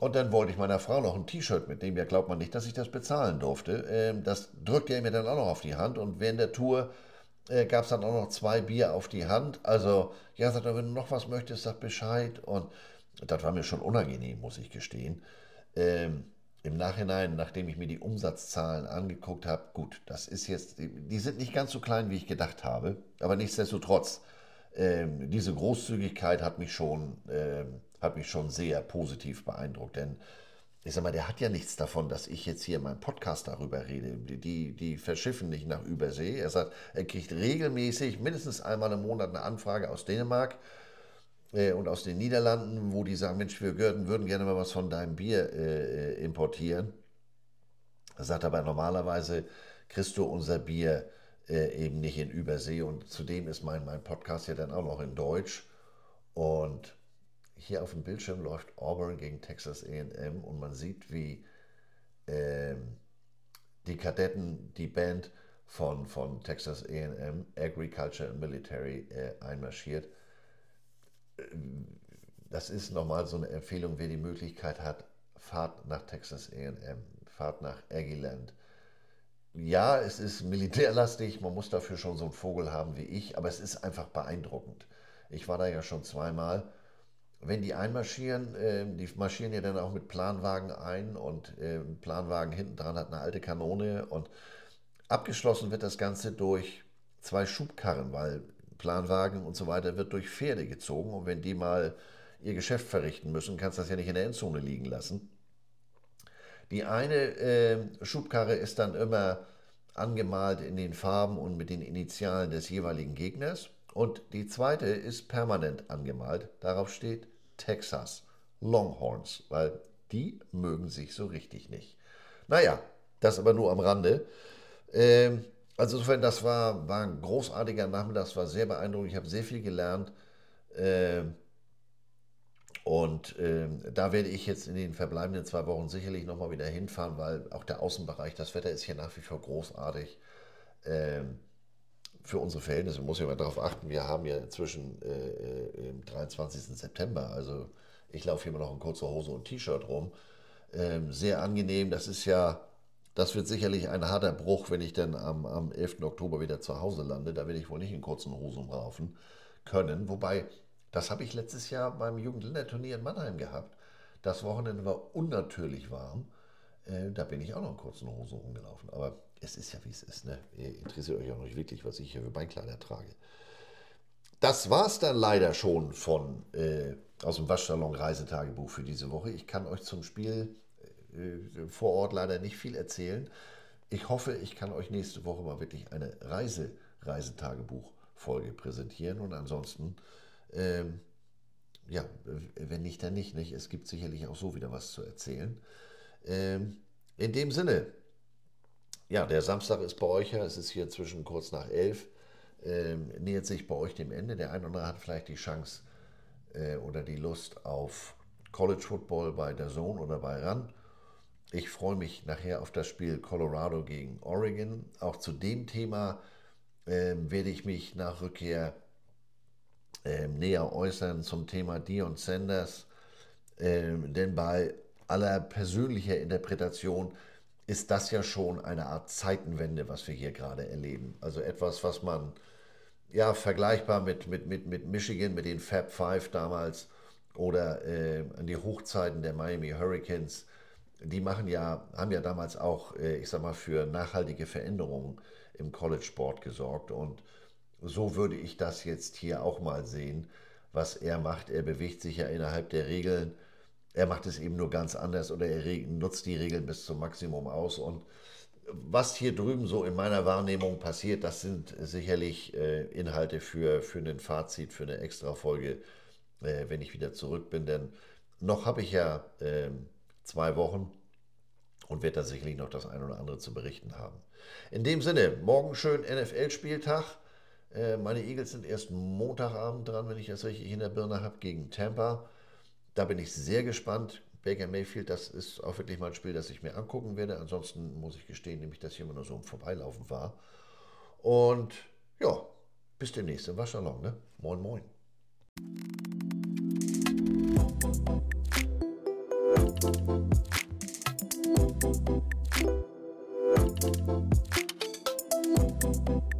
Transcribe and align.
Und 0.00 0.16
dann 0.16 0.32
wollte 0.32 0.50
ich 0.50 0.58
meiner 0.58 0.80
Frau 0.80 1.00
noch 1.00 1.14
ein 1.14 1.26
T-Shirt 1.26 1.68
mitnehmen. 1.68 1.96
Ja, 1.96 2.04
glaubt 2.04 2.28
man 2.28 2.38
nicht, 2.38 2.52
dass 2.54 2.66
ich 2.66 2.72
das 2.72 2.90
bezahlen 2.90 3.38
durfte. 3.38 3.86
Ähm, 3.88 4.24
das 4.24 4.48
drückte 4.64 4.94
er 4.94 5.02
mir 5.02 5.12
dann 5.12 5.26
auch 5.28 5.36
noch 5.36 5.46
auf 5.46 5.60
die 5.60 5.76
Hand. 5.76 5.98
Und 5.98 6.18
während 6.18 6.40
der 6.40 6.50
Tour 6.50 6.90
äh, 7.48 7.64
gab 7.64 7.84
es 7.84 7.90
dann 7.90 8.02
auch 8.02 8.12
noch 8.12 8.28
zwei 8.28 8.60
Bier 8.60 8.92
auf 8.92 9.06
die 9.06 9.26
Hand. 9.26 9.60
Also, 9.62 10.12
ja, 10.34 10.50
sagt 10.50 10.66
er, 10.66 10.74
wenn 10.74 10.86
du 10.86 10.92
noch 10.92 11.12
was 11.12 11.28
möchtest, 11.28 11.62
sag 11.62 11.78
Bescheid. 11.78 12.40
Und 12.40 12.66
das 13.24 13.44
war 13.44 13.52
mir 13.52 13.62
schon 13.62 13.80
unangenehm, 13.80 14.40
muss 14.40 14.58
ich 14.58 14.70
gestehen. 14.70 15.22
Ähm, 15.76 16.24
Im 16.66 16.76
Nachhinein, 16.76 17.36
nachdem 17.36 17.68
ich 17.68 17.76
mir 17.76 17.86
die 17.86 17.98
Umsatzzahlen 17.98 18.86
angeguckt 18.86 19.46
habe, 19.46 19.70
gut, 19.72 20.02
das 20.06 20.28
ist 20.28 20.46
jetzt, 20.48 20.78
die 20.78 21.18
sind 21.18 21.38
nicht 21.38 21.52
ganz 21.52 21.70
so 21.70 21.80
klein, 21.80 22.10
wie 22.10 22.16
ich 22.16 22.26
gedacht 22.26 22.64
habe. 22.64 22.96
Aber 23.20 23.36
nichtsdestotrotz, 23.36 24.22
ähm, 24.74 25.30
diese 25.30 25.54
Großzügigkeit 25.54 26.42
hat 26.42 26.58
mich 26.58 26.72
schon. 26.72 27.18
Ähm, 27.30 27.80
hat 28.00 28.16
mich 28.16 28.28
schon 28.28 28.50
sehr 28.50 28.80
positiv 28.80 29.44
beeindruckt, 29.44 29.96
denn 29.96 30.16
ich 30.84 30.94
sag 30.94 31.02
mal, 31.02 31.12
der 31.12 31.26
hat 31.26 31.40
ja 31.40 31.48
nichts 31.48 31.74
davon, 31.74 32.08
dass 32.08 32.28
ich 32.28 32.46
jetzt 32.46 32.62
hier 32.62 32.76
in 32.76 32.84
meinem 32.84 33.00
Podcast 33.00 33.48
darüber 33.48 33.88
rede. 33.88 34.16
Die, 34.16 34.72
die 34.72 34.96
verschiffen 34.98 35.48
nicht 35.48 35.66
nach 35.66 35.82
Übersee. 35.82 36.38
Er 36.38 36.48
sagt, 36.48 36.72
er 36.94 37.04
kriegt 37.04 37.32
regelmäßig 37.32 38.20
mindestens 38.20 38.60
einmal 38.60 38.92
im 38.92 39.02
Monat 39.02 39.30
eine 39.30 39.42
Anfrage 39.42 39.90
aus 39.90 40.04
Dänemark. 40.04 40.58
Äh, 41.56 41.72
und 41.72 41.88
aus 41.88 42.04
den 42.04 42.18
Niederlanden, 42.18 42.92
wo 42.92 43.02
die 43.02 43.16
sagen, 43.16 43.38
Mensch, 43.38 43.60
wir 43.60 43.78
würden, 43.78 44.26
gerne 44.26 44.44
mal 44.44 44.56
was 44.56 44.72
von 44.72 44.90
deinem 44.90 45.16
Bier 45.16 45.52
äh 45.52 46.24
importieren. 46.24 46.92
Er 48.16 48.24
sagt 48.24 48.44
aber 48.44 48.62
normalerweise 48.62 49.44
kriegst 49.88 50.16
du 50.16 50.24
unser 50.24 50.58
Bier 50.58 51.10
äh, 51.48 51.84
eben 51.84 52.00
nicht 52.00 52.18
in 52.18 52.30
Übersee 52.30 52.82
und 52.82 53.08
zudem 53.08 53.48
ist 53.48 53.62
mein, 53.62 53.84
mein 53.84 54.02
Podcast 54.02 54.48
ja 54.48 54.54
dann 54.54 54.72
auch 54.72 54.84
noch 54.84 55.00
in 55.00 55.14
Deutsch. 55.14 55.68
Und 56.34 56.96
hier 57.56 57.82
auf 57.82 57.92
dem 57.92 58.02
Bildschirm 58.02 58.42
läuft 58.42 58.76
Auburn 58.76 59.16
gegen 59.16 59.40
Texas 59.40 59.84
AM 59.84 60.44
und 60.44 60.58
man 60.58 60.74
sieht, 60.74 61.10
wie 61.10 61.44
ähm, 62.26 62.98
die 63.86 63.96
Kadetten, 63.96 64.72
die 64.74 64.88
Band 64.88 65.30
von, 65.64 66.06
von 66.06 66.42
Texas 66.42 66.84
AM, 66.84 67.46
Agriculture 67.56 68.28
and 68.28 68.40
Military, 68.40 69.08
äh, 69.10 69.34
einmarschiert. 69.40 70.08
Das 72.50 72.70
ist 72.70 72.92
nochmal 72.92 73.26
so 73.26 73.36
eine 73.36 73.48
Empfehlung, 73.48 73.98
wer 73.98 74.08
die 74.08 74.16
Möglichkeit 74.16 74.80
hat, 74.80 75.04
fahrt 75.36 75.86
nach 75.86 76.02
Texas 76.02 76.50
AM, 76.52 76.76
fahrt 77.26 77.62
nach 77.62 77.82
Aggieland. 77.90 78.52
Ja, 79.52 79.98
es 79.98 80.20
ist 80.20 80.42
militärlastig, 80.42 81.40
man 81.40 81.54
muss 81.54 81.70
dafür 81.70 81.96
schon 81.96 82.16
so 82.16 82.24
einen 82.24 82.32
Vogel 82.32 82.72
haben 82.72 82.96
wie 82.96 83.04
ich, 83.04 83.38
aber 83.38 83.48
es 83.48 83.60
ist 83.60 83.84
einfach 83.84 84.06
beeindruckend. 84.08 84.86
Ich 85.30 85.48
war 85.48 85.58
da 85.58 85.66
ja 85.66 85.82
schon 85.82 86.04
zweimal 86.04 86.70
wenn 87.40 87.62
die 87.62 87.74
einmarschieren, 87.74 88.54
äh, 88.54 88.86
die 88.86 89.08
marschieren 89.16 89.52
ja 89.52 89.60
dann 89.60 89.78
auch 89.78 89.92
mit 89.92 90.08
Planwagen 90.08 90.70
ein 90.72 91.16
und 91.16 91.56
äh, 91.58 91.80
Planwagen 92.00 92.52
hinten 92.52 92.76
dran 92.76 92.96
hat 92.96 93.08
eine 93.08 93.20
alte 93.20 93.40
Kanone 93.40 94.06
und 94.06 94.30
abgeschlossen 95.08 95.70
wird 95.70 95.82
das 95.82 95.98
Ganze 95.98 96.32
durch 96.32 96.84
zwei 97.20 97.46
Schubkarren, 97.46 98.12
weil 98.12 98.42
Planwagen 98.78 99.44
und 99.44 99.56
so 99.56 99.66
weiter 99.66 99.96
wird 99.96 100.12
durch 100.12 100.28
Pferde 100.28 100.66
gezogen 100.66 101.12
und 101.12 101.26
wenn 101.26 101.42
die 101.42 101.54
mal 101.54 101.94
ihr 102.42 102.54
Geschäft 102.54 102.86
verrichten 102.86 103.32
müssen, 103.32 103.56
kannst 103.56 103.78
du 103.78 103.82
das 103.82 103.90
ja 103.90 103.96
nicht 103.96 104.08
in 104.08 104.14
der 104.14 104.24
Endzone 104.24 104.60
liegen 104.60 104.84
lassen. 104.84 105.30
Die 106.70 106.84
eine 106.84 107.14
äh, 107.14 107.78
Schubkarre 108.02 108.54
ist 108.54 108.78
dann 108.78 108.94
immer 108.94 109.46
angemalt 109.94 110.60
in 110.60 110.76
den 110.76 110.92
Farben 110.92 111.38
und 111.38 111.56
mit 111.56 111.70
den 111.70 111.80
Initialen 111.80 112.50
des 112.50 112.68
jeweiligen 112.68 113.14
Gegners. 113.14 113.70
Und 113.94 114.20
die 114.32 114.46
zweite 114.46 114.86
ist 114.86 115.28
permanent 115.28 115.88
angemalt. 115.88 116.48
Darauf 116.60 116.92
steht 116.92 117.28
Texas 117.56 118.24
Longhorns, 118.60 119.44
weil 119.48 119.80
die 120.12 120.40
mögen 120.52 120.88
sich 120.88 121.14
so 121.14 121.26
richtig 121.26 121.70
nicht. 121.70 121.96
Naja, 122.48 122.78
das 123.20 123.38
aber 123.38 123.54
nur 123.54 123.70
am 123.70 123.80
Rande. 123.80 124.26
Ähm, 124.92 125.44
also 125.76 125.96
insofern, 125.98 126.22
das 126.22 126.42
war, 126.42 126.88
war 126.88 127.02
ein 127.02 127.20
großartiger 127.20 127.86
Nachmittag, 127.86 128.24
das 128.24 128.36
war 128.36 128.46
sehr 128.46 128.66
beeindruckend. 128.66 129.10
Ich 129.10 129.16
habe 129.16 129.28
sehr 129.28 129.44
viel 129.44 129.62
gelernt. 129.62 130.12
Ähm, 130.76 131.34
und 132.84 133.34
ähm, 133.40 133.82
da 133.92 134.12
werde 134.12 134.28
ich 134.28 134.46
jetzt 134.46 134.68
in 134.68 134.76
den 134.76 134.94
verbleibenden 134.94 135.44
zwei 135.44 135.66
Wochen 135.66 135.88
sicherlich 135.88 136.24
nochmal 136.24 136.52
wieder 136.52 136.66
hinfahren, 136.66 137.18
weil 137.18 137.46
auch 137.50 137.64
der 137.64 137.82
Außenbereich, 137.82 138.34
das 138.34 138.54
Wetter 138.54 138.70
ist 138.70 138.84
hier 138.84 138.94
nach 138.94 139.16
wie 139.16 139.22
vor 139.22 139.40
großartig. 139.40 140.18
Ähm, 140.84 141.40
für 142.22 142.38
unsere 142.38 142.62
Verhältnisse 142.62 143.02
muss 143.02 143.20
ich 143.20 143.26
mal 143.26 143.36
darauf 143.36 143.58
achten, 143.58 143.88
wir 143.88 144.04
haben 144.04 144.24
ja 144.24 144.36
inzwischen 144.36 145.00
äh, 145.02 145.88
im 145.88 146.04
23. 146.04 146.76
September, 146.76 147.30
also 147.30 147.70
ich 148.08 148.24
laufe 148.24 148.44
hier 148.44 148.50
immer 148.50 148.60
noch 148.60 148.72
in 148.72 148.80
kurzer 148.80 149.08
Hose 149.08 149.32
und 149.32 149.44
T-Shirt 149.44 149.88
rum. 149.88 150.12
Ähm, 150.72 151.12
sehr 151.12 151.42
angenehm, 151.42 151.90
das 151.90 152.08
ist 152.08 152.24
ja, 152.24 152.60
das 153.16 153.34
wird 153.34 153.48
sicherlich 153.48 153.88
ein 153.88 154.04
harter 154.04 154.30
Bruch, 154.30 154.70
wenn 154.70 154.82
ich 154.82 154.92
dann 154.92 155.14
am, 155.14 155.46
am 155.46 155.72
11. 155.72 156.02
Oktober 156.02 156.38
wieder 156.38 156.60
zu 156.60 156.80
Hause 156.80 157.02
lande. 157.02 157.32
Da 157.32 157.46
werde 157.46 157.58
ich 157.58 157.70
wohl 157.70 157.78
nicht 157.78 157.92
in 157.92 158.02
kurzen 158.02 158.30
Hosen 158.32 158.68
laufen 158.68 159.16
können. 159.64 160.10
Wobei, 160.10 160.44
das 160.92 161.10
habe 161.10 161.24
ich 161.24 161.32
letztes 161.32 161.70
Jahr 161.70 161.96
beim 161.96 162.18
Jugendländerturnier 162.18 162.96
in 162.96 163.02
Mannheim 163.02 163.38
gehabt. 163.38 163.74
Das 164.20 164.44
Wochenende 164.44 164.84
war 164.84 165.16
unnatürlich 165.16 165.90
warm. 165.90 166.28
Äh, 166.84 167.10
da 167.10 167.24
bin 167.24 167.40
ich 167.40 167.54
auch 167.54 167.62
noch 167.62 167.70
in 167.70 167.76
kurzen 167.78 168.06
Hosen 168.06 168.38
rumgelaufen. 168.38 168.90
Aber 168.90 169.16
es 169.40 169.56
ist 169.56 169.72
ja 169.72 169.78
wie 169.84 169.90
es 169.90 170.02
ist. 170.02 170.26
Ne? 170.26 170.38
Ihr 170.54 170.78
interessiert 170.78 171.18
euch 171.18 171.32
auch 171.32 171.38
nicht 171.38 171.56
wirklich, 171.56 171.86
was 171.86 171.98
ich 172.00 172.12
hier 172.12 172.20
für 172.20 172.30
Beinkleider 172.30 172.78
trage. 172.78 173.08
Das 174.40 174.68
war 174.68 174.84
es 174.84 174.98
dann 174.98 175.16
leider 175.16 175.54
schon 175.54 175.94
von 175.94 176.44
äh, 176.52 176.96
aus 177.24 177.36
dem 177.36 177.48
Waschsalon 177.48 177.94
Reisetagebuch 177.94 178.68
für 178.68 178.82
diese 178.82 179.10
Woche. 179.10 179.30
Ich 179.30 179.46
kann 179.46 179.66
euch 179.66 179.80
zum 179.84 180.02
Spiel 180.02 180.54
vor 181.68 181.92
Ort 181.92 182.12
leider 182.12 182.38
nicht 182.38 182.56
viel 182.56 182.74
erzählen. 182.74 183.28
Ich 183.90 184.08
hoffe, 184.08 184.36
ich 184.36 184.56
kann 184.56 184.72
euch 184.72 184.90
nächste 184.90 185.24
Woche 185.24 185.42
mal 185.42 185.60
wirklich 185.60 185.92
eine 185.92 186.16
Reise 186.20 186.72
Reisetagebuch-Folge 187.02 188.52
präsentieren 188.52 189.20
und 189.20 189.32
ansonsten 189.32 189.96
ähm, 190.52 191.00
ja, 191.88 192.04
wenn 192.56 192.82
nicht, 192.82 193.02
dann 193.02 193.14
nicht, 193.14 193.34
nicht. 193.34 193.52
Es 193.52 193.68
gibt 193.68 193.86
sicherlich 193.86 194.26
auch 194.26 194.36
so 194.36 194.54
wieder 194.54 194.72
was 194.72 194.92
zu 194.92 195.02
erzählen. 195.02 195.60
Ähm, 196.24 196.78
in 197.16 197.32
dem 197.32 197.52
Sinne, 197.52 197.86
ja, 199.08 199.26
der 199.26 199.42
Samstag 199.42 199.80
ist 199.80 199.98
bei 199.98 200.06
euch 200.06 200.32
ja, 200.32 200.44
es 200.44 200.56
ist 200.56 200.70
hier 200.70 200.88
zwischen 200.88 201.24
kurz 201.24 201.52
nach 201.52 201.68
elf, 201.68 202.08
ähm, 202.64 203.08
nähert 203.20 203.46
sich 203.46 203.66
bei 203.66 203.74
euch 203.74 203.94
dem 203.94 204.10
Ende. 204.10 204.36
Der 204.36 204.50
eine 204.50 204.60
oder 204.60 204.66
andere 204.66 204.86
hat 204.86 204.98
vielleicht 204.98 205.28
die 205.28 205.36
Chance 205.36 205.82
äh, 206.54 206.76
oder 206.76 207.02
die 207.02 207.16
Lust 207.16 207.64
auf 207.64 208.16
College 208.50 208.82
Football 208.82 209.32
bei 209.32 209.52
der 209.52 209.68
Zone 209.68 210.00
oder 210.00 210.18
bei 210.18 210.40
RAN. 210.40 210.72
Ich 211.52 211.70
freue 211.70 211.94
mich 211.94 212.26
nachher 212.26 212.60
auf 212.60 212.72
das 212.72 212.88
Spiel 212.88 213.18
Colorado 213.18 213.84
gegen 213.84 214.18
Oregon. 214.20 214.84
Auch 214.98 215.16
zu 215.16 215.32
dem 215.32 215.66
Thema 215.66 216.20
ähm, 216.86 217.30
werde 217.30 217.50
ich 217.50 217.64
mich 217.64 217.94
nach 217.94 218.20
Rückkehr 218.20 218.74
ähm, 220.04 220.38
näher 220.38 220.72
äußern 220.72 221.22
zum 221.22 221.46
Thema 221.46 221.78
Dion 221.78 222.16
Sanders. 222.16 222.86
Ähm, 223.58 224.12
denn 224.12 224.34
bei 224.34 224.74
aller 225.06 225.38
persönlicher 225.40 226.18
Interpretation 226.18 227.12
ist 227.68 227.90
das 227.90 228.10
ja 228.10 228.22
schon 228.22 228.64
eine 228.64 228.86
Art 228.86 229.08
Zeitenwende, 229.08 229.88
was 229.88 230.06
wir 230.08 230.14
hier 230.14 230.32
gerade 230.32 230.68
erleben. 230.68 231.16
Also 231.20 231.40
etwas, 231.40 231.84
was 231.84 232.02
man 232.02 232.32
ja 233.12 233.34
vergleichbar 233.34 234.00
mit, 234.00 234.26
mit, 234.26 234.46
mit, 234.46 234.66
mit 234.66 234.86
Michigan, 234.86 235.34
mit 235.34 235.44
den 235.44 235.60
Fab 235.60 235.92
Five 235.92 236.28
damals 236.30 236.88
oder 237.34 237.84
äh, 237.84 238.24
an 238.36 238.46
die 238.46 238.56
Hochzeiten 238.56 239.22
der 239.22 239.32
Miami 239.32 239.70
Hurricanes, 239.70 240.46
die 241.00 241.20
machen 241.20 241.48
ja, 241.48 241.86
haben 241.94 242.12
ja 242.12 242.20
damals 242.20 242.56
auch, 242.56 242.96
äh, 242.96 243.16
ich 243.18 243.28
sag 243.28 243.42
mal, 243.42 243.54
für 243.54 243.86
nachhaltige 243.86 244.46
Veränderungen 244.46 245.20
im 245.54 245.72
College-Sport 245.72 246.40
gesorgt. 246.42 246.90
Und 246.90 247.22
so 247.82 248.16
würde 248.16 248.36
ich 248.36 248.56
das 248.56 248.84
jetzt 248.84 249.16
hier 249.16 249.42
auch 249.42 249.60
mal 249.60 249.86
sehen, 249.86 250.28
was 250.72 250.96
er 250.96 251.18
macht. 251.18 251.50
Er 251.50 251.62
bewegt 251.62 252.02
sich 252.02 252.18
ja 252.18 252.26
innerhalb 252.26 252.70
der 252.70 252.86
Regeln 252.86 253.34
er 253.96 254.06
macht 254.06 254.26
es 254.26 254.38
eben 254.38 254.56
nur 254.56 254.68
ganz 254.68 254.94
anders 254.94 255.30
oder 255.32 255.46
er 255.46 255.78
nutzt 255.86 256.26
die 256.26 256.36
Regeln 256.36 256.66
bis 256.66 256.84
zum 256.84 256.98
Maximum 257.00 257.46
aus. 257.48 257.78
Und 257.78 258.02
was 258.70 259.16
hier 259.16 259.34
drüben 259.34 259.66
so 259.66 259.84
in 259.84 259.94
meiner 259.94 260.26
Wahrnehmung 260.26 260.78
passiert, 260.78 261.24
das 261.24 261.40
sind 261.40 261.74
sicherlich 261.80 262.52
äh, 262.54 262.84
Inhalte 262.88 263.40
für, 263.40 263.80
für 263.80 264.00
ein 264.00 264.20
Fazit, 264.20 264.74
für 264.74 264.82
eine 264.82 264.98
Extra-Folge, 264.98 265.78
äh, 266.42 266.66
wenn 266.68 266.82
ich 266.82 266.92
wieder 266.92 267.14
zurück 267.14 267.48
bin. 267.48 267.64
Denn 267.64 267.88
noch 268.40 268.66
habe 268.66 268.82
ich 268.82 268.92
ja 268.92 269.24
äh, 269.40 269.70
zwei 270.26 270.56
Wochen 270.56 270.92
und 271.88 272.02
werde 272.02 272.16
da 272.16 272.22
sicherlich 272.24 272.56
noch 272.56 272.68
das 272.68 272.86
ein 272.86 273.02
oder 273.02 273.18
andere 273.18 273.38
zu 273.38 273.54
berichten 273.54 273.96
haben. 273.96 274.16
In 274.70 274.84
dem 274.84 275.00
Sinne, 275.00 275.36
morgen 275.42 275.74
schön 275.74 276.02
NFL-Spieltag. 276.02 277.04
Äh, 277.72 277.96
meine 277.96 278.24
Eagles 278.24 278.50
sind 278.50 278.64
erst 278.64 278.90
Montagabend 278.90 279.88
dran, 279.88 280.08
wenn 280.08 280.18
ich 280.18 280.26
das 280.26 280.44
richtig 280.44 280.70
in 280.70 280.80
der 280.80 280.88
Birne 280.88 281.20
habe, 281.20 281.38
gegen 281.38 281.70
Tampa. 281.70 282.28
Da 282.94 283.04
bin 283.04 283.18
ich 283.18 283.32
sehr 283.32 283.62
gespannt. 283.62 284.22
Baker 284.42 284.68
Mayfield, 284.68 285.10
das 285.10 285.28
ist 285.28 285.62
auch 285.62 285.76
wirklich 285.78 285.98
mal 285.98 286.08
ein 286.08 286.14
Spiel, 286.14 286.32
das 286.32 286.50
ich 286.50 286.62
mir 286.62 286.76
angucken 286.76 287.16
werde. 287.16 287.38
Ansonsten 287.38 287.98
muss 288.00 288.16
ich 288.16 288.26
gestehen, 288.26 288.60
nämlich, 288.60 288.78
dass 288.78 288.92
ich 288.92 289.00
immer 289.00 289.14
nur 289.14 289.24
so 289.24 289.34
im 289.34 289.42
Vorbeilaufen 289.42 290.08
war. 290.08 290.38
Und 291.18 291.74
ja, 292.20 292.46
bis 292.98 293.12
demnächst 293.12 293.48
im 293.48 293.56
Waschsalon. 293.56 294.00
Ne? 294.00 294.16
Moin, 294.38 294.60
moin. 294.60 294.82
Thank 299.78 299.96
you. 306.08 306.35